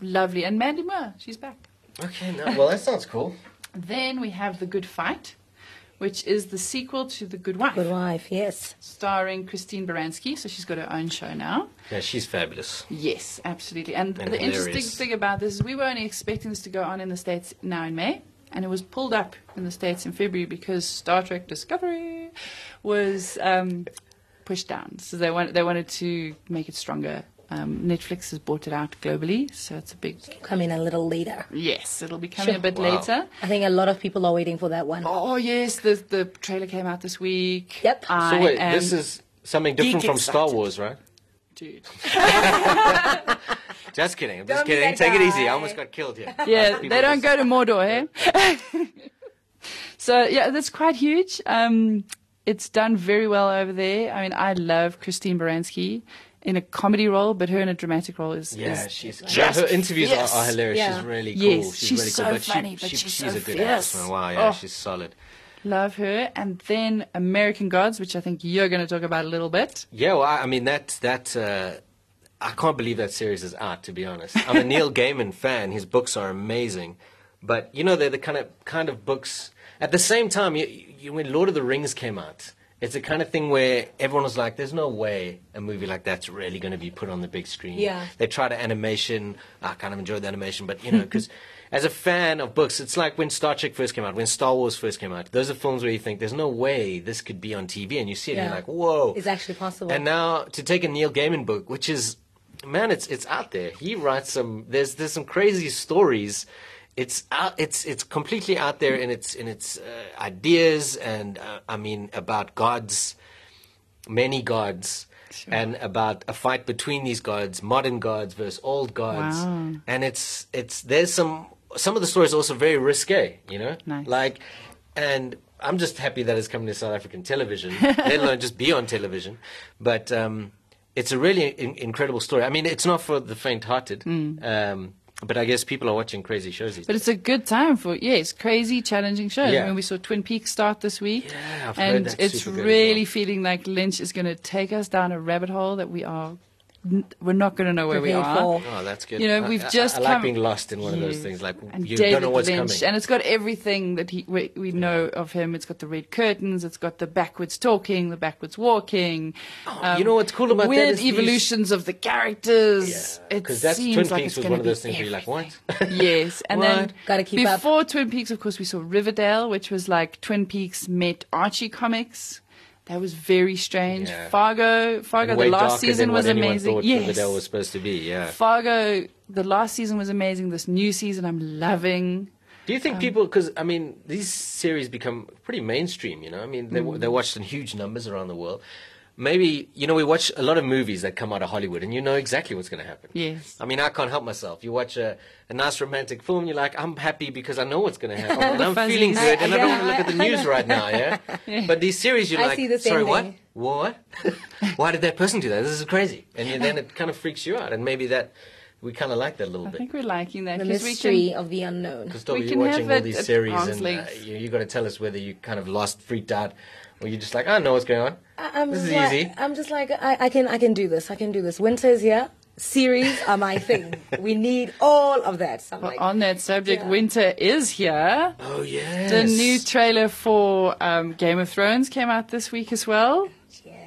lovely. 0.01 0.43
And 0.43 0.59
Mandy 0.59 0.83
Moore, 0.83 1.13
she's 1.17 1.37
back. 1.37 1.69
Okay, 2.03 2.33
no, 2.35 2.45
well 2.57 2.67
that 2.67 2.81
sounds 2.81 3.05
cool. 3.05 3.35
Then 3.87 4.19
we 4.19 4.31
have 4.31 4.59
The 4.59 4.65
Good 4.65 4.85
Fight, 4.85 5.35
which 5.99 6.25
is 6.25 6.47
the 6.47 6.57
sequel 6.57 7.07
to 7.07 7.25
The 7.25 7.37
Good 7.37 7.57
Wife, 7.57 7.75
Good 7.75 7.91
wife, 7.91 8.27
yes. 8.29 8.75
starring 8.79 9.45
Christine 9.45 9.85
Baranski. 9.87 10.37
So 10.37 10.49
she's 10.49 10.65
got 10.65 10.77
her 10.77 10.91
own 10.91 11.09
show 11.09 11.33
now. 11.33 11.69
Yeah, 11.91 11.99
she's 12.01 12.25
fabulous. 12.25 12.85
Yes, 12.89 13.39
absolutely. 13.45 13.95
And, 13.95 14.19
And 14.19 14.33
the 14.33 14.41
interesting 14.41 14.81
thing 14.81 15.13
about 15.13 15.39
this 15.39 15.55
is 15.55 15.63
we 15.63 15.75
were 15.75 15.83
only 15.83 16.05
expecting 16.05 16.49
this 16.49 16.61
to 16.63 16.69
go 16.69 16.83
on 16.83 16.99
in 17.01 17.09
the 17.09 17.17
States 17.17 17.53
now 17.61 17.83
in 17.85 17.95
May, 17.95 18.21
and 18.51 18.65
it 18.65 18.67
was 18.67 18.81
pulled 18.81 19.13
up 19.13 19.35
in 19.55 19.63
the 19.63 19.71
States 19.71 20.05
in 20.05 20.11
February 20.11 20.45
because 20.45 20.85
Star 20.85 21.23
Trek 21.23 21.47
Discovery 21.47 22.31
was 22.83 23.37
um, 23.41 23.85
pushed 24.45 24.67
down. 24.67 24.99
So 24.99 25.17
they, 25.17 25.31
want, 25.31 25.53
they 25.53 25.63
wanted 25.63 25.87
to 25.89 26.35
make 26.49 26.67
it 26.67 26.75
stronger. 26.75 27.23
Um, 27.51 27.79
Netflix 27.79 28.29
has 28.29 28.37
bought 28.39 28.67
it 28.67 28.73
out 28.73 28.95
globally, 29.01 29.51
so 29.53 29.75
it's 29.75 29.93
a 29.93 29.97
big. 29.97 30.17
Come 30.43 30.61
in 30.61 30.71
a 30.71 30.77
little 30.81 31.07
later. 31.07 31.45
Yes, 31.51 32.01
it'll 32.03 32.19
be 32.19 32.27
coming 32.27 32.55
a 32.55 32.59
bit 32.59 32.77
Wow. 32.77 32.97
later. 32.97 33.27
I 33.41 33.47
think 33.47 33.65
a 33.65 33.69
lot 33.69 33.89
of 33.89 33.99
people 33.99 34.25
are 34.27 34.33
waiting 34.33 34.57
for 34.59 34.69
that 34.69 34.85
one. 34.85 35.03
Oh, 35.05 35.35
yes, 35.35 35.79
the, 35.79 35.95
the 35.95 36.25
trailer 36.25 36.67
came 36.67 36.85
out 36.85 37.01
this 37.01 37.19
week. 37.19 37.83
Yep. 37.83 38.05
So 38.05 38.39
wait, 38.41 38.59
am- 38.59 38.73
this 38.73 38.93
is 38.93 39.23
something 39.43 39.75
different 39.75 40.01
geek 40.03 40.09
from 40.11 40.19
Star. 40.19 40.51
Wars, 40.51 40.77
right? 40.77 40.97
Dude. 41.55 41.85
Just 43.93 44.17
kidding. 44.17 44.41
I'm 44.41 44.47
just 44.47 44.59
Don't 44.59 44.67
kidding. 44.67 44.89
that 44.91 44.97
Take 44.97 45.13
it 45.13 45.21
easy. 45.21 45.47
I 45.49 45.53
almost 45.53 45.75
got 45.75 45.91
killed 45.91 46.17
here. 46.17 46.33
yeah, 46.45 46.75
People 46.75 46.89
they 46.89 47.01
don't 47.01 47.21
just- 47.21 47.23
go 47.23 47.35
to 47.35 47.43
Mordor, 47.43 48.07
eh? 48.33 48.57
so 49.97 50.23
yeah, 50.23 50.51
that's 50.51 50.69
quite 50.69 50.95
huge. 50.95 51.41
Um, 51.45 52.03
it's 52.45 52.69
done 52.69 52.95
very 52.95 53.27
well 53.27 53.49
over 53.49 53.73
there. 53.73 54.13
I 54.13 54.21
mean, 54.21 54.33
I 54.33 54.53
love 54.53 54.99
Christine 54.99 55.37
Baranski 55.39 56.03
in 56.49 56.55
a 56.57 56.61
comedy 56.61 57.07
role, 57.07 57.33
but 57.33 57.47
her 57.49 57.59
in 57.59 57.69
a 57.69 57.73
dramatic 57.73 58.17
role 58.19 58.33
is 58.33 58.55
Yeah, 58.55 58.85
is 58.85 58.91
she's 58.91 59.21
just 59.21 59.59
her 59.59 59.67
interviews 59.67 60.11
are, 60.11 60.15
fierce. 60.17 60.35
are 60.35 60.45
hilarious. 60.45 60.77
Yeah. 60.79 60.95
She's 60.97 61.05
really 61.05 61.33
cool. 61.35 61.43
Yes, 61.43 61.75
she's, 61.75 61.87
she's 61.89 61.99
really 61.99 62.09
so 62.11 62.23
cool. 62.23 62.31
But 62.33 62.41
funny, 62.41 62.69
she, 62.75 62.81
but 62.83 62.89
she, 62.89 62.95
she's 62.97 63.11
she's 63.11 63.31
so 63.31 63.37
a 63.37 63.41
good 63.41 63.57
fierce. 63.57 63.95
actress. 63.95 64.09
Wow, 64.09 64.29
yeah, 64.29 64.47
Oh. 64.49 64.51
she's 64.51 64.73
solid. 64.73 65.15
love 65.63 65.95
her. 65.95 66.31
And 66.35 66.59
then 66.67 67.05
American 67.13 67.69
Gods, 67.69 67.99
which 67.99 68.15
I 68.15 68.21
think 68.21 68.43
you're 68.43 68.69
going 68.69 68.81
to 68.81 68.87
talk 68.87 69.03
about 69.03 69.25
a 69.25 69.27
little 69.29 69.49
bit. 69.49 69.85
Yeah, 69.91 70.13
well, 70.13 70.23
I, 70.23 70.37
I 70.43 70.45
mean 70.45 70.63
that 70.65 70.97
that 71.01 71.35
uh, 71.37 71.71
I 72.41 72.51
can't 72.51 72.77
believe 72.77 72.97
that 72.97 73.11
series 73.11 73.43
is 73.43 73.53
out. 73.55 73.83
To 73.83 73.91
be 73.91 74.05
honest, 74.05 74.35
I'm 74.49 74.57
a 74.57 74.63
Neil 74.63 74.91
Gaiman 74.99 75.33
fan. 75.33 75.71
His 75.71 75.85
books 75.85 76.15
are 76.17 76.29
amazing, 76.29 76.97
but 77.43 77.69
you 77.75 77.83
know 77.83 77.95
they're 77.95 78.09
the 78.09 78.17
kind 78.27 78.37
of 78.37 78.47
kind 78.65 78.89
of 78.89 79.05
books. 79.05 79.51
At 79.81 79.91
the 79.91 79.99
same 79.99 80.27
time, 80.29 80.55
you, 80.57 80.65
you, 80.99 81.13
when 81.13 81.31
Lord 81.31 81.47
of 81.47 81.55
the 81.55 81.63
Rings 81.63 81.93
came 81.93 82.17
out, 82.19 82.51
it's 82.81 82.93
the 82.93 83.01
kind 83.01 83.21
of 83.21 83.29
thing 83.29 83.49
where 83.49 83.87
everyone 83.99 84.23
was 84.23 84.37
like, 84.37 84.55
"There's 84.55 84.73
no 84.73 84.87
way 84.87 85.41
a 85.53 85.59
movie 85.61 85.85
like 85.85 86.03
that's 86.03 86.29
really 86.29 86.59
going 86.59 86.71
to 86.71 86.77
be 86.77 86.91
put 86.91 87.09
on 87.09 87.21
the 87.21 87.27
big 87.27 87.47
screen." 87.47 87.77
Yeah. 87.77 88.07
They 88.17 88.27
tried 88.27 88.53
animation. 88.53 89.35
I 89.61 89.73
kind 89.73 89.93
of 89.93 89.99
enjoyed 89.99 90.21
the 90.21 90.27
animation, 90.27 90.65
but 90.65 90.83
you 90.83 90.91
know, 90.91 90.99
because 91.09 91.29
as 91.71 91.83
a 91.83 91.89
fan 91.89 92.39
of 92.39 92.55
books, 92.55 92.79
it's 92.79 92.95
like 92.95 93.17
when 93.17 93.29
Star 93.29 93.53
Trek 93.53 93.75
first 93.75 93.93
came 93.93 94.03
out, 94.03 94.15
when 94.15 94.27
Star 94.27 94.55
Wars 94.55 94.75
first 94.77 94.99
came 94.99 95.11
out. 95.11 95.31
Those 95.31 95.49
are 95.51 95.55
films 95.55 95.83
where 95.83 95.91
you 95.91 95.99
think, 95.99 96.19
"There's 96.19 96.33
no 96.33 96.47
way 96.47 96.99
this 96.99 97.21
could 97.21 97.41
be 97.41 97.53
on 97.53 97.67
TV," 97.67 97.99
and 97.99 98.07
you 98.09 98.15
see 98.15 98.31
it, 98.31 98.37
and 98.37 98.45
you're 98.45 98.55
like, 98.55 98.67
"Whoa!" 98.67 99.13
It's 99.15 99.27
actually 99.27 99.55
possible. 99.55 99.91
And 99.91 100.05
now 100.05 100.43
to 100.43 100.63
take 100.63 100.83
a 100.83 100.87
Neil 100.87 101.11
Gaiman 101.11 101.45
book, 101.45 101.69
which 101.69 101.89
is, 101.89 102.15
man, 102.65 102.91
it's 102.91 103.07
it's 103.07 103.25
out 103.27 103.51
there. 103.51 103.71
He 103.71 103.95
writes 103.95 104.31
some. 104.31 104.65
There's 104.69 104.95
there's 104.95 105.11
some 105.11 105.25
crazy 105.25 105.69
stories. 105.69 106.45
It's 107.03 107.23
out. 107.31 107.53
It's 107.57 107.85
it's 107.91 108.03
completely 108.17 108.55
out 108.65 108.79
there 108.83 108.95
in 109.03 109.09
its 109.09 109.33
in 109.41 109.47
its 109.47 109.77
uh, 109.77 110.21
ideas 110.31 110.95
and 110.97 111.37
uh, 111.37 111.59
I 111.73 111.77
mean 111.77 112.09
about 112.13 112.55
gods, 112.55 113.15
many 114.07 114.41
gods. 114.41 115.05
And 115.47 115.75
about 115.75 116.25
a 116.27 116.33
fight 116.33 116.65
between 116.65 117.03
these 117.03 117.21
gods, 117.21 117.61
modern 117.61 117.99
gods 117.99 118.33
versus 118.33 118.59
old 118.63 118.95
gods, 118.95 119.37
Wow. 119.37 119.75
and 119.85 120.03
it's 120.03 120.47
it's 120.59 120.81
there's 120.81 121.13
some 121.13 121.45
some 121.77 121.95
of 121.95 122.01
the 122.01 122.07
stories 122.07 122.33
also 122.33 122.55
very 122.55 122.79
risque, 122.79 123.37
you 123.47 123.59
know, 123.59 123.77
Nice. 123.85 124.07
like, 124.07 124.39
and 124.95 125.35
I'm 125.59 125.77
just 125.77 125.99
happy 125.99 126.23
that 126.23 126.35
it's 126.35 126.47
coming 126.47 126.65
to 126.67 126.73
South 126.73 126.95
African 126.95 127.21
television, 127.21 127.75
let 127.81 128.19
alone 128.19 128.39
just 128.39 128.57
be 128.57 128.71
on 128.73 128.87
television. 128.87 129.37
But 129.79 130.11
um, 130.11 130.51
it's 130.95 131.11
a 131.11 131.19
really 131.19 131.45
in- 131.49 131.77
incredible 131.77 132.21
story. 132.21 132.41
I 132.43 132.49
mean, 132.49 132.65
it's 132.65 132.87
not 132.87 132.99
for 132.99 133.19
the 133.19 133.35
faint-hearted, 133.35 133.99
um, 134.41 134.95
but 135.25 135.37
I 135.37 135.45
guess 135.45 135.63
people 135.63 135.89
are 135.89 135.93
watching 135.93 136.23
crazy 136.23 136.51
shows 136.51 136.75
these. 136.75 136.87
But 136.87 136.93
days. 136.93 137.01
it's 137.01 137.07
a 137.09 137.15
good 137.15 137.45
time 137.45 137.75
for 137.77 137.95
yes, 137.95 138.31
crazy, 138.31 138.81
challenging 138.81 139.29
shows. 139.29 139.53
Yeah. 139.53 139.63
I 139.63 139.65
mean, 139.67 139.75
we 139.75 139.81
saw 139.81 139.97
Twin 139.97 140.23
Peaks 140.23 140.51
start 140.51 140.81
this 140.81 141.01
week, 141.01 141.31
Yeah, 141.31 141.73
and 141.77 142.15
it's 142.17 142.47
really 142.47 143.01
well. 143.01 143.05
feeling 143.05 143.43
like 143.43 143.67
Lynch 143.67 143.99
is 143.99 144.13
going 144.13 144.25
to 144.25 144.35
take 144.35 144.71
us 144.71 144.87
down 144.87 145.11
a 145.11 145.19
rabbit 145.19 145.49
hole 145.49 145.75
that 145.77 145.89
we 145.89 146.03
are 146.03 146.37
we're 147.21 147.33
not 147.33 147.55
going 147.55 147.67
to 147.67 147.73
know 147.73 147.87
where 147.87 148.01
we 148.01 148.13
are. 148.13 148.37
for. 148.37 148.61
Oh, 148.65 148.83
that's 148.83 149.05
good. 149.05 149.19
You 149.21 149.27
know, 149.27 149.41
we've 149.43 149.63
I- 149.65 149.69
just 149.69 149.97
I, 149.97 150.01
like 150.01 150.13
come- 150.13 150.21
being 150.21 150.35
lost 150.35 150.71
in 150.71 150.79
one 150.79 150.93
of 150.93 150.99
those 151.01 151.19
things. 151.19 151.41
Like 151.41 151.57
and 151.73 151.87
you 151.87 151.97
David 151.97 152.11
don't 152.13 152.21
know 152.21 152.29
what's 152.29 152.47
Lynch, 152.47 152.71
coming. 152.79 152.83
and 152.87 152.95
it's 152.95 153.05
got 153.05 153.21
everything 153.21 153.95
that 153.95 154.09
he 154.09 154.23
we, 154.27 154.51
we 154.55 154.71
know 154.71 155.05
of 155.07 155.31
him. 155.33 155.55
It's 155.55 155.65
got 155.65 155.79
the 155.79 155.87
red 155.87 156.09
curtains, 156.11 156.63
it's 156.63 156.77
got 156.77 156.99
the 156.99 157.07
backwards 157.07 157.57
talking, 157.57 158.09
the 158.09 158.17
backwards 158.17 158.57
walking. 158.57 159.33
um, 159.67 159.97
you 159.97 160.03
know 160.05 160.15
what's 160.15 160.31
cool 160.31 160.51
about 160.51 160.63
that 160.63 160.69
weird 160.69 160.89
is 160.89 160.99
these- 160.99 161.13
evolutions 161.13 161.71
of 161.71 161.85
the 161.85 161.93
characters. 161.93 163.19
It 163.29 163.35
because 163.43 163.61
that's 163.61 163.77
seems 163.77 163.95
Twin 163.95 164.07
like 164.09 164.21
Peaks 164.23 164.37
it's 164.37 164.45
was 164.45 164.49
one 164.51 164.59
of 164.59 164.65
those 164.65 164.79
be 164.79 164.91
things 164.93 164.95
where 164.95 165.03
you're 165.05 165.11
like, 165.13 165.27
what? 165.27 165.91
Yes, 165.91 166.41
and 166.49 166.61
then 166.61 166.93
Gotta 167.05 167.23
keep 167.23 167.45
up. 167.47 167.57
before 167.57 167.83
Twin 167.83 168.09
Peaks, 168.09 168.31
of 168.31 168.39
course, 168.39 168.59
we 168.59 168.65
saw 168.65 168.81
Riverdale, 168.83 169.49
which 169.49 169.69
was 169.71 169.87
like 169.89 170.19
Twin 170.21 170.45
Peaks 170.45 170.87
met 170.87 171.25
Archie 171.33 171.69
comics. 171.69 172.41
That 172.89 172.99
was 172.99 173.13
very 173.13 173.55
strange. 173.55 174.09
Yeah. 174.09 174.29
Fargo, 174.29 175.03
Fargo. 175.03 175.35
The 175.35 175.47
last 175.49 175.79
season 175.79 176.11
was 176.11 176.25
amazing. 176.25 176.81
Yes, 176.83 177.01
Riverdale 177.01 177.33
was 177.35 177.43
supposed 177.43 177.71
to 177.73 177.79
be. 177.79 177.99
Yeah. 177.99 178.25
Fargo, 178.31 179.05
the 179.29 179.43
last 179.43 179.75
season 179.75 179.97
was 179.99 180.09
amazing. 180.09 180.49
This 180.49 180.67
new 180.67 180.91
season, 180.91 181.23
I'm 181.23 181.39
loving. 181.59 182.29
Do 182.65 182.73
you 182.73 182.79
think 182.79 182.95
Um, 182.95 183.01
people? 183.01 183.23
Because 183.25 183.51
I 183.55 183.63
mean, 183.63 183.95
these 184.07 184.27
series 184.33 184.89
become 184.89 185.27
pretty 185.43 185.61
mainstream. 185.61 186.23
You 186.23 186.31
know, 186.31 186.41
I 186.41 186.47
mean, 186.47 186.69
they 186.71 186.79
Mm. 186.81 186.99
they're 186.99 187.11
watched 187.11 187.37
in 187.37 187.43
huge 187.43 187.75
numbers 187.75 188.07
around 188.07 188.27
the 188.27 188.35
world. 188.35 188.61
Maybe 189.21 189.67
you 189.75 189.85
know 189.85 189.95
we 189.95 190.05
watch 190.05 190.31
a 190.37 190.41
lot 190.41 190.57
of 190.57 190.63
movies 190.63 191.01
that 191.01 191.17
come 191.17 191.33
out 191.33 191.41
of 191.43 191.49
Hollywood, 191.49 191.83
and 191.83 191.93
you 191.93 192.01
know 192.01 192.15
exactly 192.15 192.55
what's 192.55 192.69
going 192.69 192.81
to 192.81 192.87
happen. 192.87 193.09
Yes. 193.13 193.57
I 193.59 193.65
mean, 193.65 193.79
I 193.81 193.89
can't 193.89 194.09
help 194.09 194.23
myself. 194.23 194.63
You 194.63 194.71
watch 194.71 194.95
a, 194.95 195.17
a 195.49 195.53
nice 195.53 195.81
romantic 195.81 196.23
film, 196.23 196.45
you're 196.47 196.55
like, 196.55 196.73
I'm 196.79 196.95
happy 196.95 197.29
because 197.29 197.59
I 197.59 197.65
know 197.65 197.81
what's 197.81 197.97
going 197.97 198.15
to 198.15 198.21
happen, 198.21 198.41
and 198.53 198.63
I'm 198.63 198.73
fuzzies. 198.75 198.95
feeling 198.95 199.13
good, 199.15 199.39
and 199.41 199.53
I, 199.53 199.57
I- 199.57 199.59
don't 199.59 199.69
want 199.69 199.81
to 199.81 199.87
look 199.87 199.99
at 199.99 200.07
the 200.07 200.13
I- 200.23 200.25
I 200.25 200.29
news 200.29 200.45
right 200.45 200.67
now. 200.67 200.87
Yeah. 200.99 201.65
But 201.67 201.81
these 201.81 201.99
series, 201.99 202.31
you're 202.31 202.39
I 202.41 202.47
like, 202.47 202.55
see 202.55 202.67
the 202.67 202.79
sorry, 202.79 203.03
thing. 203.03 203.37
what? 203.53 203.93
What? 204.23 204.33
Why 204.77 204.91
did 204.93 205.01
that 205.01 205.17
person 205.17 205.41
do 205.41 205.49
that? 205.49 205.63
This 205.63 205.73
is 205.79 205.83
crazy. 205.85 206.25
And 206.35 206.47
you- 206.47 206.59
then 206.59 206.77
it 206.77 206.95
kind 206.95 207.09
of 207.09 207.17
freaks 207.17 207.45
you 207.45 207.57
out, 207.57 207.73
and 207.73 207.83
maybe 207.83 208.07
that 208.07 208.31
we 208.81 208.93
kind 208.93 209.11
of 209.11 209.17
like 209.17 209.35
that 209.37 209.49
a 209.49 209.51
little 209.51 209.67
I 209.67 209.71
bit. 209.71 209.75
I 209.75 209.79
think 209.79 209.93
we're 209.93 210.03
liking 210.03 210.45
that 210.45 210.59
The 210.59 210.65
'cause 210.65 210.81
we 210.83 210.89
mystery 210.91 211.27
can. 211.31 211.37
of 211.39 211.49
the 211.49 211.63
unknown. 211.63 212.05
Because 212.05 212.25
We 212.25 212.39
you're 212.39 212.49
can 212.51 212.59
watching 212.59 212.87
have 212.87 212.97
all 212.99 213.03
these 213.03 213.25
series, 213.25 213.51
and 213.53 213.81
uh, 213.81 213.83
length. 213.83 214.25
you, 214.25 214.37
you 214.37 214.47
got 214.47 214.59
to 214.59 214.65
tell 214.65 214.85
us 214.85 215.01
whether 215.01 215.17
you 215.17 215.33
kind 215.41 215.59
of 215.59 215.67
lost, 215.67 215.99
freaked 216.01 216.31
out, 216.31 216.53
or 217.01 217.07
you're 217.07 217.19
just 217.19 217.33
like, 217.33 217.47
I 217.47 217.59
know 217.59 217.73
what's 217.73 217.85
going 217.85 218.01
on. 218.01 218.17
I- 218.37 218.61
I'm 218.61 218.71
This 218.71 218.83
is 218.83 218.91
like, 218.91 219.13
easy. 219.13 219.33
I'm 219.37 219.55
just 219.55 219.69
like 219.71 219.91
I, 219.91 220.17
I 220.25 220.29
can 220.29 220.47
I 220.47 220.57
can 220.57 220.73
do 220.73 220.87
this. 220.87 221.09
I 221.11 221.15
can 221.15 221.31
do 221.31 221.41
this. 221.41 221.59
Winter 221.59 221.89
is 221.89 222.01
here. 222.01 222.29
Series 222.57 223.21
are 223.23 223.37
my 223.37 223.57
thing. 223.69 223.95
we 224.19 224.35
need 224.35 224.73
all 224.81 225.21
of 225.23 225.37
that. 225.37 225.61
So 225.61 225.77
Well, 225.79 225.91
like, 225.91 226.01
on 226.01 226.19
that 226.19 226.41
subject, 226.41 226.83
Yeah. 226.83 226.89
winter 226.89 227.33
is 227.37 227.69
here. 227.69 228.35
Oh 228.39 228.61
yes. 228.63 229.11
The 229.11 229.23
new 229.23 229.59
trailer 229.59 230.09
for 230.09 230.75
um, 230.81 231.13
Game 231.13 231.39
of 231.39 231.47
Thrones 231.49 231.87
came 231.89 232.09
out 232.09 232.27
this 232.29 232.51
week 232.51 232.73
as 232.73 232.85
well. 232.85 233.27
yes. 233.63 233.78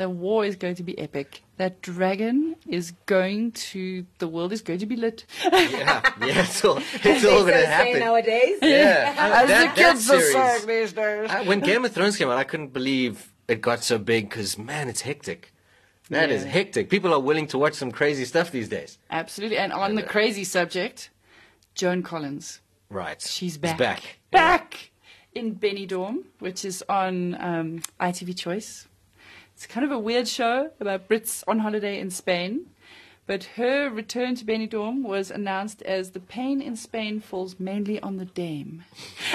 Woo! 0.00 0.04
The 0.04 0.08
war 0.10 0.44
is 0.46 0.56
going 0.56 0.76
to 0.76 0.82
be 0.82 0.98
epic. 0.98 1.42
That 1.58 1.82
dragon 1.82 2.56
is 2.66 2.92
going 3.06 3.52
to. 3.52 4.06
The 4.18 4.28
world 4.28 4.52
is 4.52 4.62
going 4.62 4.78
to 4.78 4.86
be 4.86 4.96
lit. 4.96 5.26
yeah, 5.44 6.00
yeah, 6.20 6.42
it's 6.42 6.64
all, 6.64 6.78
it's 7.04 7.24
all 7.24 7.42
going 7.44 7.60
to 7.60 7.66
happen. 7.66 7.98
nowadays. 8.00 8.58
Yeah, 8.62 9.14
As 9.42 9.48
that, 9.48 9.74
the 9.76 9.82
kids 9.82 10.10
are 10.10 10.20
series. 10.20 10.32
saying 10.32 10.66
these 10.66 10.92
days. 10.92 11.30
I- 11.30 11.42
when 11.42 11.60
Game 11.60 11.84
of 11.84 11.92
Thrones 11.92 12.16
came 12.16 12.28
out, 12.30 12.38
I 12.38 12.44
couldn't 12.44 12.72
believe 12.72 13.32
it 13.48 13.60
got 13.60 13.82
so 13.84 13.98
big 13.98 14.30
because 14.30 14.56
man, 14.56 14.88
it's 14.88 15.02
hectic. 15.02 15.52
That 16.08 16.30
is 16.30 16.44
Yeah. 16.44 16.50
hectic. 16.50 16.88
People 16.90 17.12
are 17.12 17.20
willing 17.20 17.46
to 17.48 17.58
watch 17.58 17.74
some 17.74 17.92
crazy 17.92 18.24
stuff 18.24 18.50
these 18.50 18.68
days. 18.68 18.98
Absolutely. 19.10 19.58
And 19.58 19.72
on 19.72 19.94
the 19.96 20.02
crazy 20.02 20.44
subject, 20.44 21.10
Joan 21.74 22.02
Collins. 22.02 22.60
Right. 22.88 23.20
She's 23.22 23.54
It's 23.54 23.62
back. 23.62 23.78
back. 23.78 24.18
Back 24.32 24.90
in 25.34 25.54
Benidorm, 25.54 26.24
which 26.40 26.64
is 26.64 26.82
on 26.88 27.36
um, 27.40 27.82
ITV 28.00 28.36
Choice. 28.36 28.88
It's 29.60 29.66
kind 29.66 29.84
of 29.84 29.92
a 29.92 29.98
weird 29.98 30.26
show 30.26 30.70
about 30.80 31.06
Brits 31.06 31.44
on 31.46 31.58
holiday 31.58 32.00
in 32.00 32.10
Spain. 32.10 32.70
But 33.26 33.44
her 33.56 33.90
return 33.90 34.34
to 34.36 34.44
Benidorm 34.46 35.02
was 35.02 35.30
announced 35.30 35.82
as 35.82 36.12
the 36.12 36.18
pain 36.18 36.62
in 36.62 36.76
Spain 36.76 37.20
falls 37.20 37.60
mainly 37.60 38.00
on 38.00 38.16
the 38.16 38.24
dame. 38.24 38.84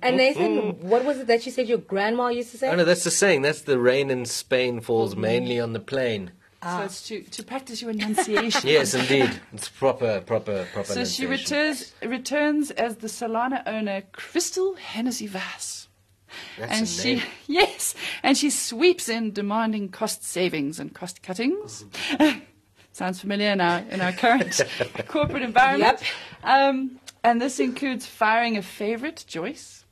And 0.00 0.16
Nathan, 0.16 0.80
what 0.80 1.04
was 1.04 1.18
it 1.18 1.26
that 1.26 1.44
you 1.44 1.52
said 1.52 1.68
your 1.68 1.76
grandma 1.76 2.28
used 2.28 2.52
to 2.52 2.56
say? 2.56 2.70
Oh 2.70 2.76
no, 2.76 2.86
that's 2.86 3.04
the 3.04 3.10
saying. 3.10 3.42
That's 3.42 3.60
the 3.60 3.78
rain 3.78 4.10
in 4.10 4.24
Spain 4.24 4.80
falls 4.80 5.14
mainly 5.14 5.60
on 5.60 5.74
the 5.74 5.80
plain. 5.80 6.28
So 6.62 6.68
ah. 6.70 6.84
it's 6.84 7.06
to, 7.08 7.20
to 7.20 7.42
practice 7.42 7.82
your 7.82 7.90
enunciation. 7.90 8.62
Yes, 8.76 8.94
indeed. 8.94 9.38
It's 9.52 9.68
proper, 9.68 10.22
proper, 10.22 10.66
proper. 10.72 10.94
So 10.94 11.04
she 11.04 11.26
returns 11.26 11.92
returns 12.02 12.70
as 12.70 12.96
the 12.96 13.08
Solana 13.08 13.62
owner, 13.66 14.04
Crystal 14.12 14.74
Hennessy 14.76 15.26
Vass. 15.26 15.87
That's 16.58 16.72
and 16.72 16.88
she 16.88 17.14
name. 17.16 17.24
yes, 17.46 17.94
and 18.22 18.36
she 18.36 18.50
sweeps 18.50 19.08
in 19.08 19.32
demanding 19.32 19.88
cost 19.88 20.24
savings 20.24 20.78
and 20.78 20.94
cost 20.94 21.22
cuttings. 21.22 21.84
Sounds 22.92 23.20
familiar 23.20 23.50
in 23.50 23.60
our 23.60 23.78
in 23.90 24.00
our 24.00 24.12
current 24.12 24.60
corporate 25.08 25.42
environment. 25.42 26.00
Yep. 26.00 26.08
Um, 26.42 27.00
and 27.22 27.40
this 27.40 27.60
includes 27.60 28.06
firing 28.06 28.56
a 28.56 28.62
favorite, 28.62 29.24
Joyce, 29.26 29.84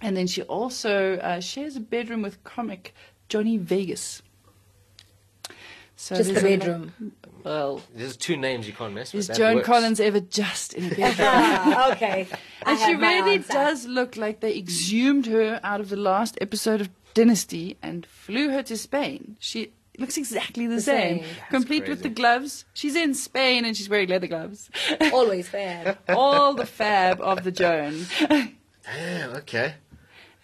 and 0.00 0.16
then 0.16 0.26
she 0.26 0.42
also 0.42 1.16
uh, 1.16 1.40
shares 1.40 1.76
a 1.76 1.80
bedroom 1.80 2.22
with 2.22 2.42
comic 2.44 2.94
Johnny 3.28 3.56
Vegas. 3.56 4.22
So 6.02 6.16
Just 6.16 6.34
the 6.34 6.40
there's 6.40 6.44
a- 6.44 6.58
bedroom. 6.58 7.12
well, 7.44 7.80
There's 7.94 8.16
two 8.16 8.36
names 8.36 8.66
you 8.66 8.72
can't 8.72 8.92
mess 8.92 9.12
with. 9.12 9.20
is 9.20 9.26
That 9.28 9.36
Joan 9.36 9.54
works. 9.56 9.66
Collins 9.68 10.00
ever 10.00 10.18
just 10.18 10.74
in 10.74 10.86
a 10.86 10.88
bedroom? 10.96 11.28
Ah, 11.30 11.92
okay. 11.92 12.26
I 12.66 12.70
And 12.72 12.80
she 12.80 12.94
really 12.96 13.38
does 13.38 13.86
look 13.86 14.16
like 14.16 14.40
they 14.40 14.58
exhumed 14.58 15.26
her 15.26 15.60
out 15.62 15.80
of 15.80 15.90
the 15.90 15.96
last 15.96 16.36
episode 16.40 16.80
of 16.80 16.90
Dynasty 17.14 17.76
and 17.80 18.04
flew 18.04 18.50
her 18.50 18.64
to 18.64 18.76
Spain. 18.76 19.36
She 19.38 19.70
looks 19.96 20.16
exactly 20.16 20.66
the, 20.66 20.74
The 20.74 20.80
same, 20.82 21.18
same. 21.22 21.34
complete 21.50 21.86
with 21.86 22.02
the 22.02 22.08
gloves. 22.08 22.64
She's 22.74 22.96
in 22.96 23.14
Spain 23.14 23.64
and 23.64 23.76
she's 23.76 23.88
wearing 23.88 24.08
leather 24.08 24.26
gloves. 24.26 24.70
Always 25.12 25.46
fair. 25.48 25.98
All 26.08 26.52
the 26.54 26.66
fab 26.66 27.20
of 27.20 27.44
the 27.44 27.52
Joan. 27.52 28.06
Damn. 28.28 29.30
Okay. 29.36 29.74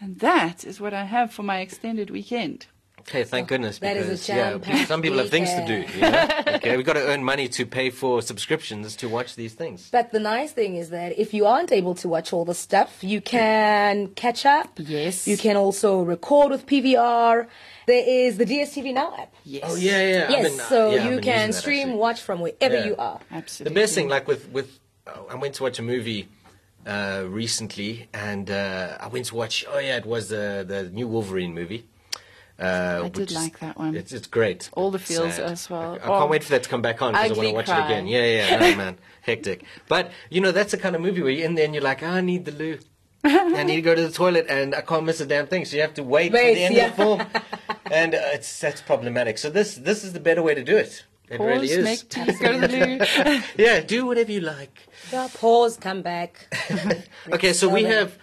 And 0.01 0.21
that 0.21 0.65
is 0.65 0.81
what 0.81 0.95
I 0.95 1.03
have 1.07 1.33
for 1.33 1.43
my 1.43 1.59
extended 1.59 2.11
weekend. 2.11 2.69
Okay, 3.09 3.25
thank 3.25 3.49
goodness. 3.49 3.79
That 3.79 3.97
is 3.97 4.07
a 4.29 4.33
Because 4.59 4.69
yeah, 4.69 4.85
some 4.85 5.01
people 5.01 5.17
have 5.19 5.31
things 5.31 5.49
to 5.55 5.65
do. 5.67 5.79
weekend. 5.79 5.95
You 5.95 6.01
know? 6.11 6.55
okay, 6.57 6.77
we 6.77 6.83
got 6.83 6.93
to 6.93 7.07
earn 7.07 7.25
money 7.25 7.49
to 7.49 7.65
pay 7.65 7.89
for 7.89 8.21
subscriptions 8.21 8.95
to 8.97 9.09
watch 9.09 9.35
these 9.35 9.55
things. 9.55 9.89
But 9.91 10.13
the 10.13 10.21
nice 10.21 10.53
thing 10.53 10.77
is 10.77 10.91
that 10.91 11.19
if 11.19 11.33
you 11.33 11.47
aren't 11.47 11.73
able 11.73 11.95
to 11.97 12.07
watch 12.09 12.35
all 12.35 12.45
the 12.45 12.55
stuff, 12.55 13.03
you 13.03 13.23
can 13.23 14.09
catch 14.09 14.45
up. 14.45 14.69
Yes. 14.77 15.27
You 15.27 15.39
can 15.39 15.57
also 15.57 16.03
record 16.03 16.51
with 16.51 16.67
PVR. 16.67 17.47
There 17.87 18.05
is 18.07 18.37
the 18.37 18.45
DSTV 18.45 18.93
Now 18.93 19.15
app. 19.19 19.33
Yes. 19.45 19.65
Oh 19.67 19.77
yeah, 19.77 20.01
yeah. 20.07 20.31
Yes, 20.31 20.43
been- 20.51 20.67
so 20.67 20.91
yeah, 20.91 21.09
you 21.09 21.21
can 21.21 21.55
stream, 21.55 21.89
actually. 21.89 21.99
watch 21.99 22.21
from 22.21 22.41
wherever 22.41 22.75
Yeah. 22.77 22.85
you 22.89 22.97
are. 22.97 23.21
Absolutely. 23.31 23.73
The 23.75 23.81
best 23.81 23.95
thing, 23.95 24.09
like 24.11 24.29
with 24.29 24.51
with, 24.51 24.79
uh, 25.07 25.13
I 25.31 25.37
went 25.37 25.55
to 25.55 25.63
watch 25.63 25.79
a 25.79 25.83
movie 25.83 26.29
uh, 26.87 27.25
recently, 27.27 28.09
and 28.13 28.51
uh, 28.51 28.99
I 29.01 29.07
went 29.09 29.25
to 29.27 29.35
watch. 29.35 29.65
Oh 29.73 29.79
yeah, 29.79 29.97
it 29.97 30.05
was 30.05 30.29
the 30.29 30.63
the 30.69 30.91
new 30.91 31.09
Wolverine 31.09 31.55
movie. 31.55 31.87
Uh, 32.59 33.03
I 33.05 33.09
did 33.09 33.31
like 33.31 33.61
that 33.61 33.79
one. 33.79 33.95
It's, 33.95 34.13
it's 34.13 34.27
great. 34.27 34.69
All 34.73 34.91
the 34.91 34.99
feels 34.99 35.35
sad. 35.37 35.51
as 35.51 35.71
well. 35.71 35.93
I, 35.93 35.97
I 35.97 36.09
Oh, 36.09 36.19
can't 36.19 36.31
wait 36.31 36.43
for 36.43 36.51
that 36.51 36.65
to 36.65 36.69
come 36.69 36.83
back 36.83 37.01
on 37.03 37.13
because 37.13 37.31
I 37.31 37.35
want 37.35 37.49
to 37.49 37.55
watch 37.55 37.67
cry. 37.67 37.83
it 37.83 37.85
again. 37.85 38.07
Yeah, 38.09 38.25
yeah, 38.25 38.57
no, 38.59 38.77
man, 38.83 38.99
hectic. 39.23 39.63
But 39.89 40.11
you 40.31 40.41
know, 40.41 40.51
that's 40.51 40.73
the 40.73 40.79
kind 40.79 40.97
of 40.97 41.03
movie 41.03 41.23
where 41.23 41.31
you're 41.31 41.47
in 41.47 41.55
there 41.55 41.65
and 41.67 41.75
you're 41.75 41.85
like, 41.85 42.03
"Ah, 42.03 42.15
I 42.17 42.21
need 42.21 42.45
the 42.47 42.53
loo. 42.53 42.79
I 43.25 43.63
need 43.65 43.77
to 43.77 43.83
go 43.83 43.95
to 43.95 44.03
the 44.03 44.13
toilet 44.13 44.47
and 44.49 44.75
I 44.75 44.81
can't 44.81 45.05
miss 45.05 45.21
a 45.21 45.27
damn 45.27 45.47
thing. 45.47 45.65
So 45.67 45.77
you 45.77 45.83
have 45.83 45.95
to 45.95 46.03
wait, 46.05 46.33
Wait, 46.33 46.51
for 46.51 46.55
the 46.55 46.65
end 46.65 46.75
yeah. 46.77 46.85
of 46.87 46.97
the 46.97 47.03
film, 47.03 47.23
and 47.93 48.15
uh, 48.15 48.19
it's 48.33 48.59
that's 48.61 48.81
problematic. 48.81 49.39
So 49.39 49.51
this 49.51 49.75
this 49.77 50.03
is 50.05 50.13
the 50.13 50.21
better 50.21 50.43
way 50.43 50.55
to 50.55 50.65
do 50.65 50.77
it. 50.77 51.05
It 51.31 51.37
Pause, 51.39 51.47
really 51.47 51.69
is. 51.71 51.85
make 51.85 52.09
tea, 52.09 52.25
go 52.41 52.61
to 52.61 52.67
the 52.67 52.69
loo. 53.27 53.41
Yeah, 53.65 53.81
do 53.81 54.07
whatever 54.07 54.33
you 54.33 54.41
like. 54.41 54.89
Yeah, 55.13 55.29
pause, 55.35 55.77
come 55.77 56.01
back. 56.03 56.47
Okay, 57.31 57.53
so 57.53 57.69
we 57.69 57.83
Well 57.83 57.93
then. 57.93 57.99
have. 58.09 58.19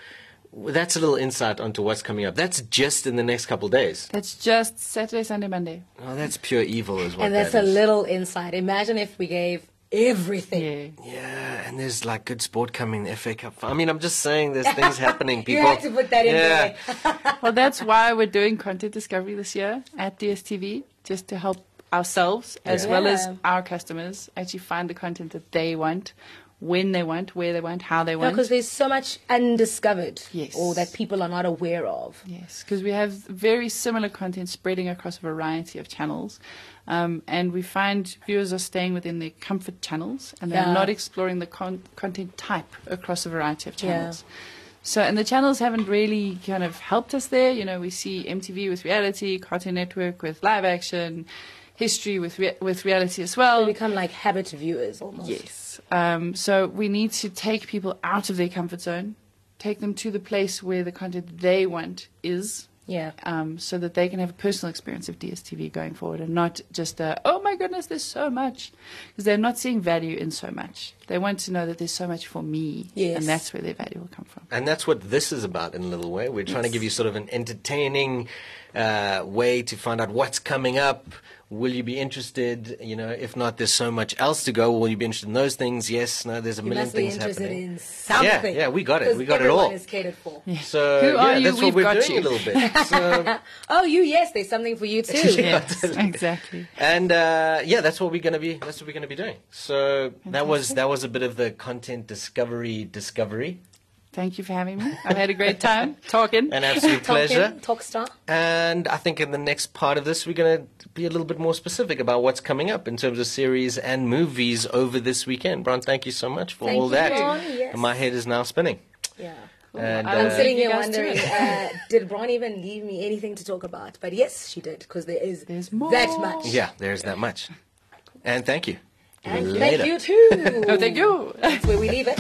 That's 0.58 0.96
a 0.96 1.00
little 1.00 1.16
insight 1.16 1.60
onto 1.60 1.82
what's 1.82 2.02
coming 2.02 2.26
up. 2.26 2.36
That's 2.36 2.62
just 2.62 3.06
in 3.06 3.16
the 3.18 3.24
next 3.24 3.46
couple 3.48 3.66
of 3.66 3.72
days. 3.74 4.08
That's 4.12 4.36
just 4.36 4.80
Saturday, 4.80 5.24
Sunday, 5.24 5.48
Monday. 5.48 5.84
Oh, 6.02 6.16
that's 6.16 6.38
pure 6.38 6.62
evil, 6.62 7.00
as 7.00 7.16
well. 7.16 7.26
and 7.26 7.36
that's 7.36 7.52
that 7.52 7.64
a 7.64 7.68
little 7.68 8.04
insight. 8.06 8.54
Imagine 8.54 8.98
if 8.98 9.18
we 9.20 9.28
gave 9.28 9.68
everything. 9.92 10.98
Yeah. 11.04 11.12
Yeah, 11.14 11.68
and 11.68 11.80
there's 11.80 12.06
like 12.06 12.26
good 12.26 12.42
sport 12.42 12.74
coming, 12.74 13.04
the 13.04 13.16
FA 13.16 13.36
Cup. 13.36 13.56
I 13.64 13.74
mean, 13.74 13.90
I'm 13.90 14.00
just 14.00 14.20
saying 14.20 14.54
there's 14.54 14.68
things 14.80 14.98
happening. 14.98 15.44
People. 15.44 15.54
You 15.54 15.60
People 15.62 15.72
had 15.72 15.82
to 15.82 15.92
put 16.02 16.10
that 16.12 16.26
in 16.26 16.36
yeah. 16.36 16.76
there. 17.04 17.38
Well, 17.42 17.54
that's 17.54 17.82
why 17.82 18.14
we're 18.14 18.26
doing 18.26 18.58
content 18.58 18.94
discovery 18.94 19.36
this 19.36 19.56
year 19.56 19.84
at 19.98 20.18
DSTV, 20.20 20.84
just 21.04 21.28
to 21.28 21.38
help 21.38 21.58
ourselves 21.94 22.58
as 22.66 22.86
Yeah. 22.86 22.92
well 22.92 23.08
as 23.08 23.28
our 23.44 23.62
customers 23.62 24.30
actually 24.36 24.60
find 24.60 24.90
the 24.90 24.94
content 24.96 25.32
that 25.34 25.52
they 25.52 25.76
want, 25.76 26.14
when 26.60 26.94
they 26.94 27.04
want, 27.04 27.36
where 27.36 27.52
they 27.54 27.62
want, 27.62 27.82
how 27.84 28.04
they 28.04 28.16
want. 28.16 28.34
Because 28.34 28.50
there's 28.50 28.68
so 28.68 28.88
much 28.88 29.20
undiscovered 29.30 30.22
Yes. 30.32 30.56
or 30.56 30.74
that 30.76 30.94
people 30.94 31.22
are 31.22 31.28
not 31.30 31.46
aware 31.46 31.86
of. 31.86 32.24
Yes, 32.26 32.64
because 32.64 32.82
we 32.82 32.92
have 32.92 33.12
very 33.12 33.68
similar 33.70 34.10
content 34.10 34.50
spreading 34.50 34.88
across 34.88 35.18
a 35.18 35.22
variety 35.22 35.80
of 35.80 35.88
channels. 35.88 36.40
Um, 36.88 37.24
and 37.28 37.52
we 37.52 37.62
find 37.62 38.16
viewers 38.26 38.54
are 38.54 38.60
staying 38.60 38.94
within 38.94 39.20
their 39.20 39.32
comfort 39.42 39.82
channels 39.82 40.34
and 40.42 40.52
they're 40.52 40.62
Yeah. 40.64 40.74
not 40.74 40.88
exploring 40.90 41.40
the 41.40 41.48
con- 41.48 41.82
content 41.96 42.38
type 42.38 42.72
across 42.88 43.26
a 43.26 43.30
variety 43.30 43.70
of 43.70 43.76
channels. 43.76 44.24
Yeah. 44.28 44.36
So, 44.84 45.02
and 45.02 45.18
the 45.18 45.24
channels 45.24 45.58
haven't 45.60 45.88
really 45.88 46.38
kind 46.46 46.64
of 46.64 46.78
helped 46.78 47.16
us 47.16 47.26
there. 47.28 47.52
You 47.52 47.66
know, 47.66 47.80
we 47.80 47.90
see 47.90 48.24
MTV 48.28 48.70
with 48.70 48.86
reality, 48.86 49.40
Cartoon 49.40 49.74
Network 49.76 50.22
with 50.22 50.42
live 50.44 50.64
action, 50.64 51.26
history 51.76 52.20
with 52.20 52.38
rea- 52.38 52.56
with 52.62 52.86
reality 52.86 53.24
as 53.24 53.36
well. 53.36 53.66
They 53.66 53.74
become 53.74 53.96
like 53.96 54.12
habit 54.12 54.50
viewers 54.50 55.02
almost. 55.02 55.28
Yes. 55.28 55.65
Um, 55.92 56.36
so 56.36 56.68
we 56.68 56.90
need 56.90 57.12
to 57.14 57.30
take 57.30 57.68
people 57.68 57.98
out 58.04 58.30
of 58.30 58.38
their 58.38 58.50
comfort 58.50 58.82
zone, 58.82 59.16
take 59.60 59.80
them 59.80 59.94
to 59.96 60.12
the 60.12 60.20
place 60.20 60.62
where 60.64 60.84
the 60.84 60.92
content 60.92 61.40
they 61.40 61.66
want 61.66 62.08
is, 62.24 62.68
Yeah. 62.88 63.12
um, 63.24 63.58
so 63.58 63.78
that 63.80 63.94
they 63.94 64.08
can 64.10 64.20
have 64.20 64.30
a 64.30 64.34
personal 64.34 64.70
experience 64.70 65.10
of 65.10 65.18
DSTV 65.18 65.72
going 65.72 65.94
forward 65.96 66.20
and 66.22 66.34
not 66.36 66.62
just 66.72 67.00
a, 67.00 67.20
oh 67.26 67.42
my 67.42 67.56
goodness, 67.56 67.88
there's 67.88 68.04
so 68.04 68.30
much. 68.30 68.72
Because 69.10 69.26
they're 69.26 69.38
not 69.38 69.58
seeing 69.58 69.82
value 69.82 70.18
in 70.18 70.30
so 70.32 70.52
much. 70.52 70.94
They 71.08 71.18
want 71.18 71.40
to 71.42 71.52
know 71.52 71.66
that 71.68 71.78
there's 71.78 71.92
so 71.92 72.08
much 72.08 72.28
for 72.28 72.42
me. 72.42 72.88
Yes. 72.96 73.18
And 73.18 73.26
that's 73.28 73.54
where 73.54 73.62
their 73.62 73.74
value 73.76 74.00
will 74.00 74.10
come 74.10 74.26
from. 74.26 74.48
And 74.52 74.68
that's 74.68 74.88
what 74.88 75.10
this 75.10 75.32
is 75.32 75.44
about 75.44 75.76
in 75.76 75.84
a 75.84 75.88
little 75.88 76.12
way. 76.12 76.30
We're 76.30 76.46
trying 76.46 76.64
to 76.64 76.70
give 76.70 76.84
you 76.84 76.90
sort 76.90 77.08
of 77.08 77.16
an 77.16 77.30
entertaining 77.32 78.28
uh, 78.74 79.24
way 79.26 79.62
to 79.64 79.76
find 79.78 80.02
out 80.02 80.10
what's 80.10 80.40
coming 80.40 80.78
up. 80.78 81.06
Will 81.52 81.72
you 81.72 81.84
be 81.84 82.00
interested? 82.00 82.78
You 82.82 82.96
know, 82.96 83.10
if 83.10 83.38
not, 83.38 83.58
there's 83.58 83.72
so 83.72 83.92
much 83.92 84.16
else 84.20 84.44
to 84.46 84.52
go. 84.52 84.72
Will 84.72 84.88
you 84.88 84.98
be 84.98 85.06
interested 85.06 85.28
in 85.28 85.34
those 85.34 85.56
things? 85.56 85.92
Yes, 85.92 86.26
no, 86.26 86.42
there's 86.42 86.58
a 86.58 86.64
You 86.64 86.70
million 86.70 86.86
must 86.86 86.96
be 86.96 87.02
things 87.04 87.14
interested 87.18 87.44
happening. 87.44 87.64
in 87.74 87.78
something. 87.80 88.56
yeah, 88.56 88.62
yeah, 88.62 88.68
we 88.70 88.84
got 88.84 89.04
it. 89.04 89.16
We 89.16 89.26
got 89.26 89.36
it 89.42 89.44
everyone 89.46 89.66
all. 89.66 89.72
is 89.72 89.86
catered 89.86 90.16
for. 90.18 90.42
So 90.64 91.02
Who 91.02 91.08
yeah, 91.14 91.24
are 91.24 91.38
you? 91.38 91.44
that's 91.52 91.62
We've 91.62 91.76
we're 91.76 91.84
got 91.84 92.02
doing 92.02 92.12
you. 92.14 92.20
a 92.20 92.28
little 92.28 92.54
bit. 92.54 92.72
So, 92.88 93.38
Oh, 93.70 93.84
you, 93.84 94.02
yes, 94.02 94.32
there's 94.34 94.50
something 94.50 94.76
for 94.76 94.88
you 94.88 95.04
too. 95.04 95.14
Yes, 95.42 95.84
exactly. 95.84 96.68
and 96.80 97.12
uh, 97.12 97.62
yeah, 97.64 97.82
that's 97.82 98.02
what 98.02 98.12
we're 98.12 98.22
gonna 98.24 98.40
be. 98.40 98.54
That's 98.56 98.82
what 98.82 98.88
we're 98.88 98.94
gonna 98.94 99.06
be 99.08 99.16
doing. 99.16 99.38
So 99.52 100.14
that 100.26 100.48
was 100.48 100.70
that 100.70 100.90
was 100.90 100.95
a 101.04 101.10
bit 101.10 101.24
of 101.24 101.36
the 101.36 101.52
content 101.52 102.08
discovery 102.08 102.86
discovery. 102.86 103.62
Thank 104.16 104.38
you 104.38 104.46
for 104.46 104.54
having 104.54 104.78
me. 104.78 104.94
I've 105.04 105.18
had 105.18 105.30
a 105.30 105.34
great 105.34 105.60
time 105.60 105.98
talking. 106.08 106.54
An 106.54 106.64
absolute 106.64 107.04
pleasure. 107.04 107.48
Talking, 107.48 107.60
talk 107.60 107.82
star. 107.82 108.08
And 108.30 108.88
I 108.88 108.96
think 108.96 109.20
in 109.20 109.32
the 109.32 109.38
next 109.38 109.74
part 109.74 109.98
of 109.98 110.06
this, 110.06 110.26
we're 110.26 110.32
going 110.32 110.70
to 110.80 110.90
be 110.90 111.06
a 111.06 111.10
little 111.10 111.26
bit 111.26 111.38
more 111.38 111.54
specific 111.54 112.00
about 112.00 112.24
what's 112.24 112.40
coming 112.40 112.72
up 112.72 112.88
in 112.88 112.96
terms 112.96 113.20
of 113.20 113.28
series 113.28 113.78
and 113.78 114.08
movies 114.08 114.66
over 114.68 115.02
this 115.02 115.26
weekend. 115.28 115.66
Bron, 115.66 115.82
thank 115.82 116.06
you 116.06 116.14
so 116.14 116.30
much 116.30 116.54
for 116.54 116.70
Thank 116.70 116.80
all 116.80 116.86
you, 116.86 116.92
that. 116.92 117.12
Bron, 117.12 117.42
yes. 117.42 117.76
My 117.76 117.94
head 117.94 118.14
is 118.14 118.26
now 118.26 118.44
spinning. 118.44 118.80
Yeah. 119.20 119.34
And, 119.74 120.08
I 120.08 120.16
will 120.16 120.22
I'm 120.22 120.28
uh, 120.28 120.36
sitting 120.38 120.56
here 120.56 120.70
wondering, 120.70 121.20
uh, 121.20 121.70
did 121.90 122.08
Bron 122.08 122.30
even 122.30 122.62
leave 122.62 122.86
me 122.86 123.06
anything 123.06 123.36
to 123.36 123.44
talk 123.44 123.64
about? 123.64 123.98
But 124.00 124.14
yes, 124.14 124.48
she 124.48 124.62
did, 124.62 124.80
because 124.80 125.08
there 125.08 125.22
is 125.22 125.44
There's 125.44 125.74
more. 125.74 125.92
that 125.92 126.08
much. 126.22 126.46
yeah, 126.48 126.70
there's 126.78 127.04
that 127.04 127.18
much. 127.18 127.50
And 128.24 128.46
thank 128.46 128.70
you. 128.70 128.78
And 129.26 129.54
Later. 129.54 129.78
thank 129.78 129.86
you 129.86 130.00
too. 130.00 130.64
Oh, 130.70 130.78
thank 130.78 130.96
you. 130.98 131.34
That's 131.40 131.66
where 131.66 131.78
we 131.78 131.90
leave 131.90 132.08
it. 132.08 132.20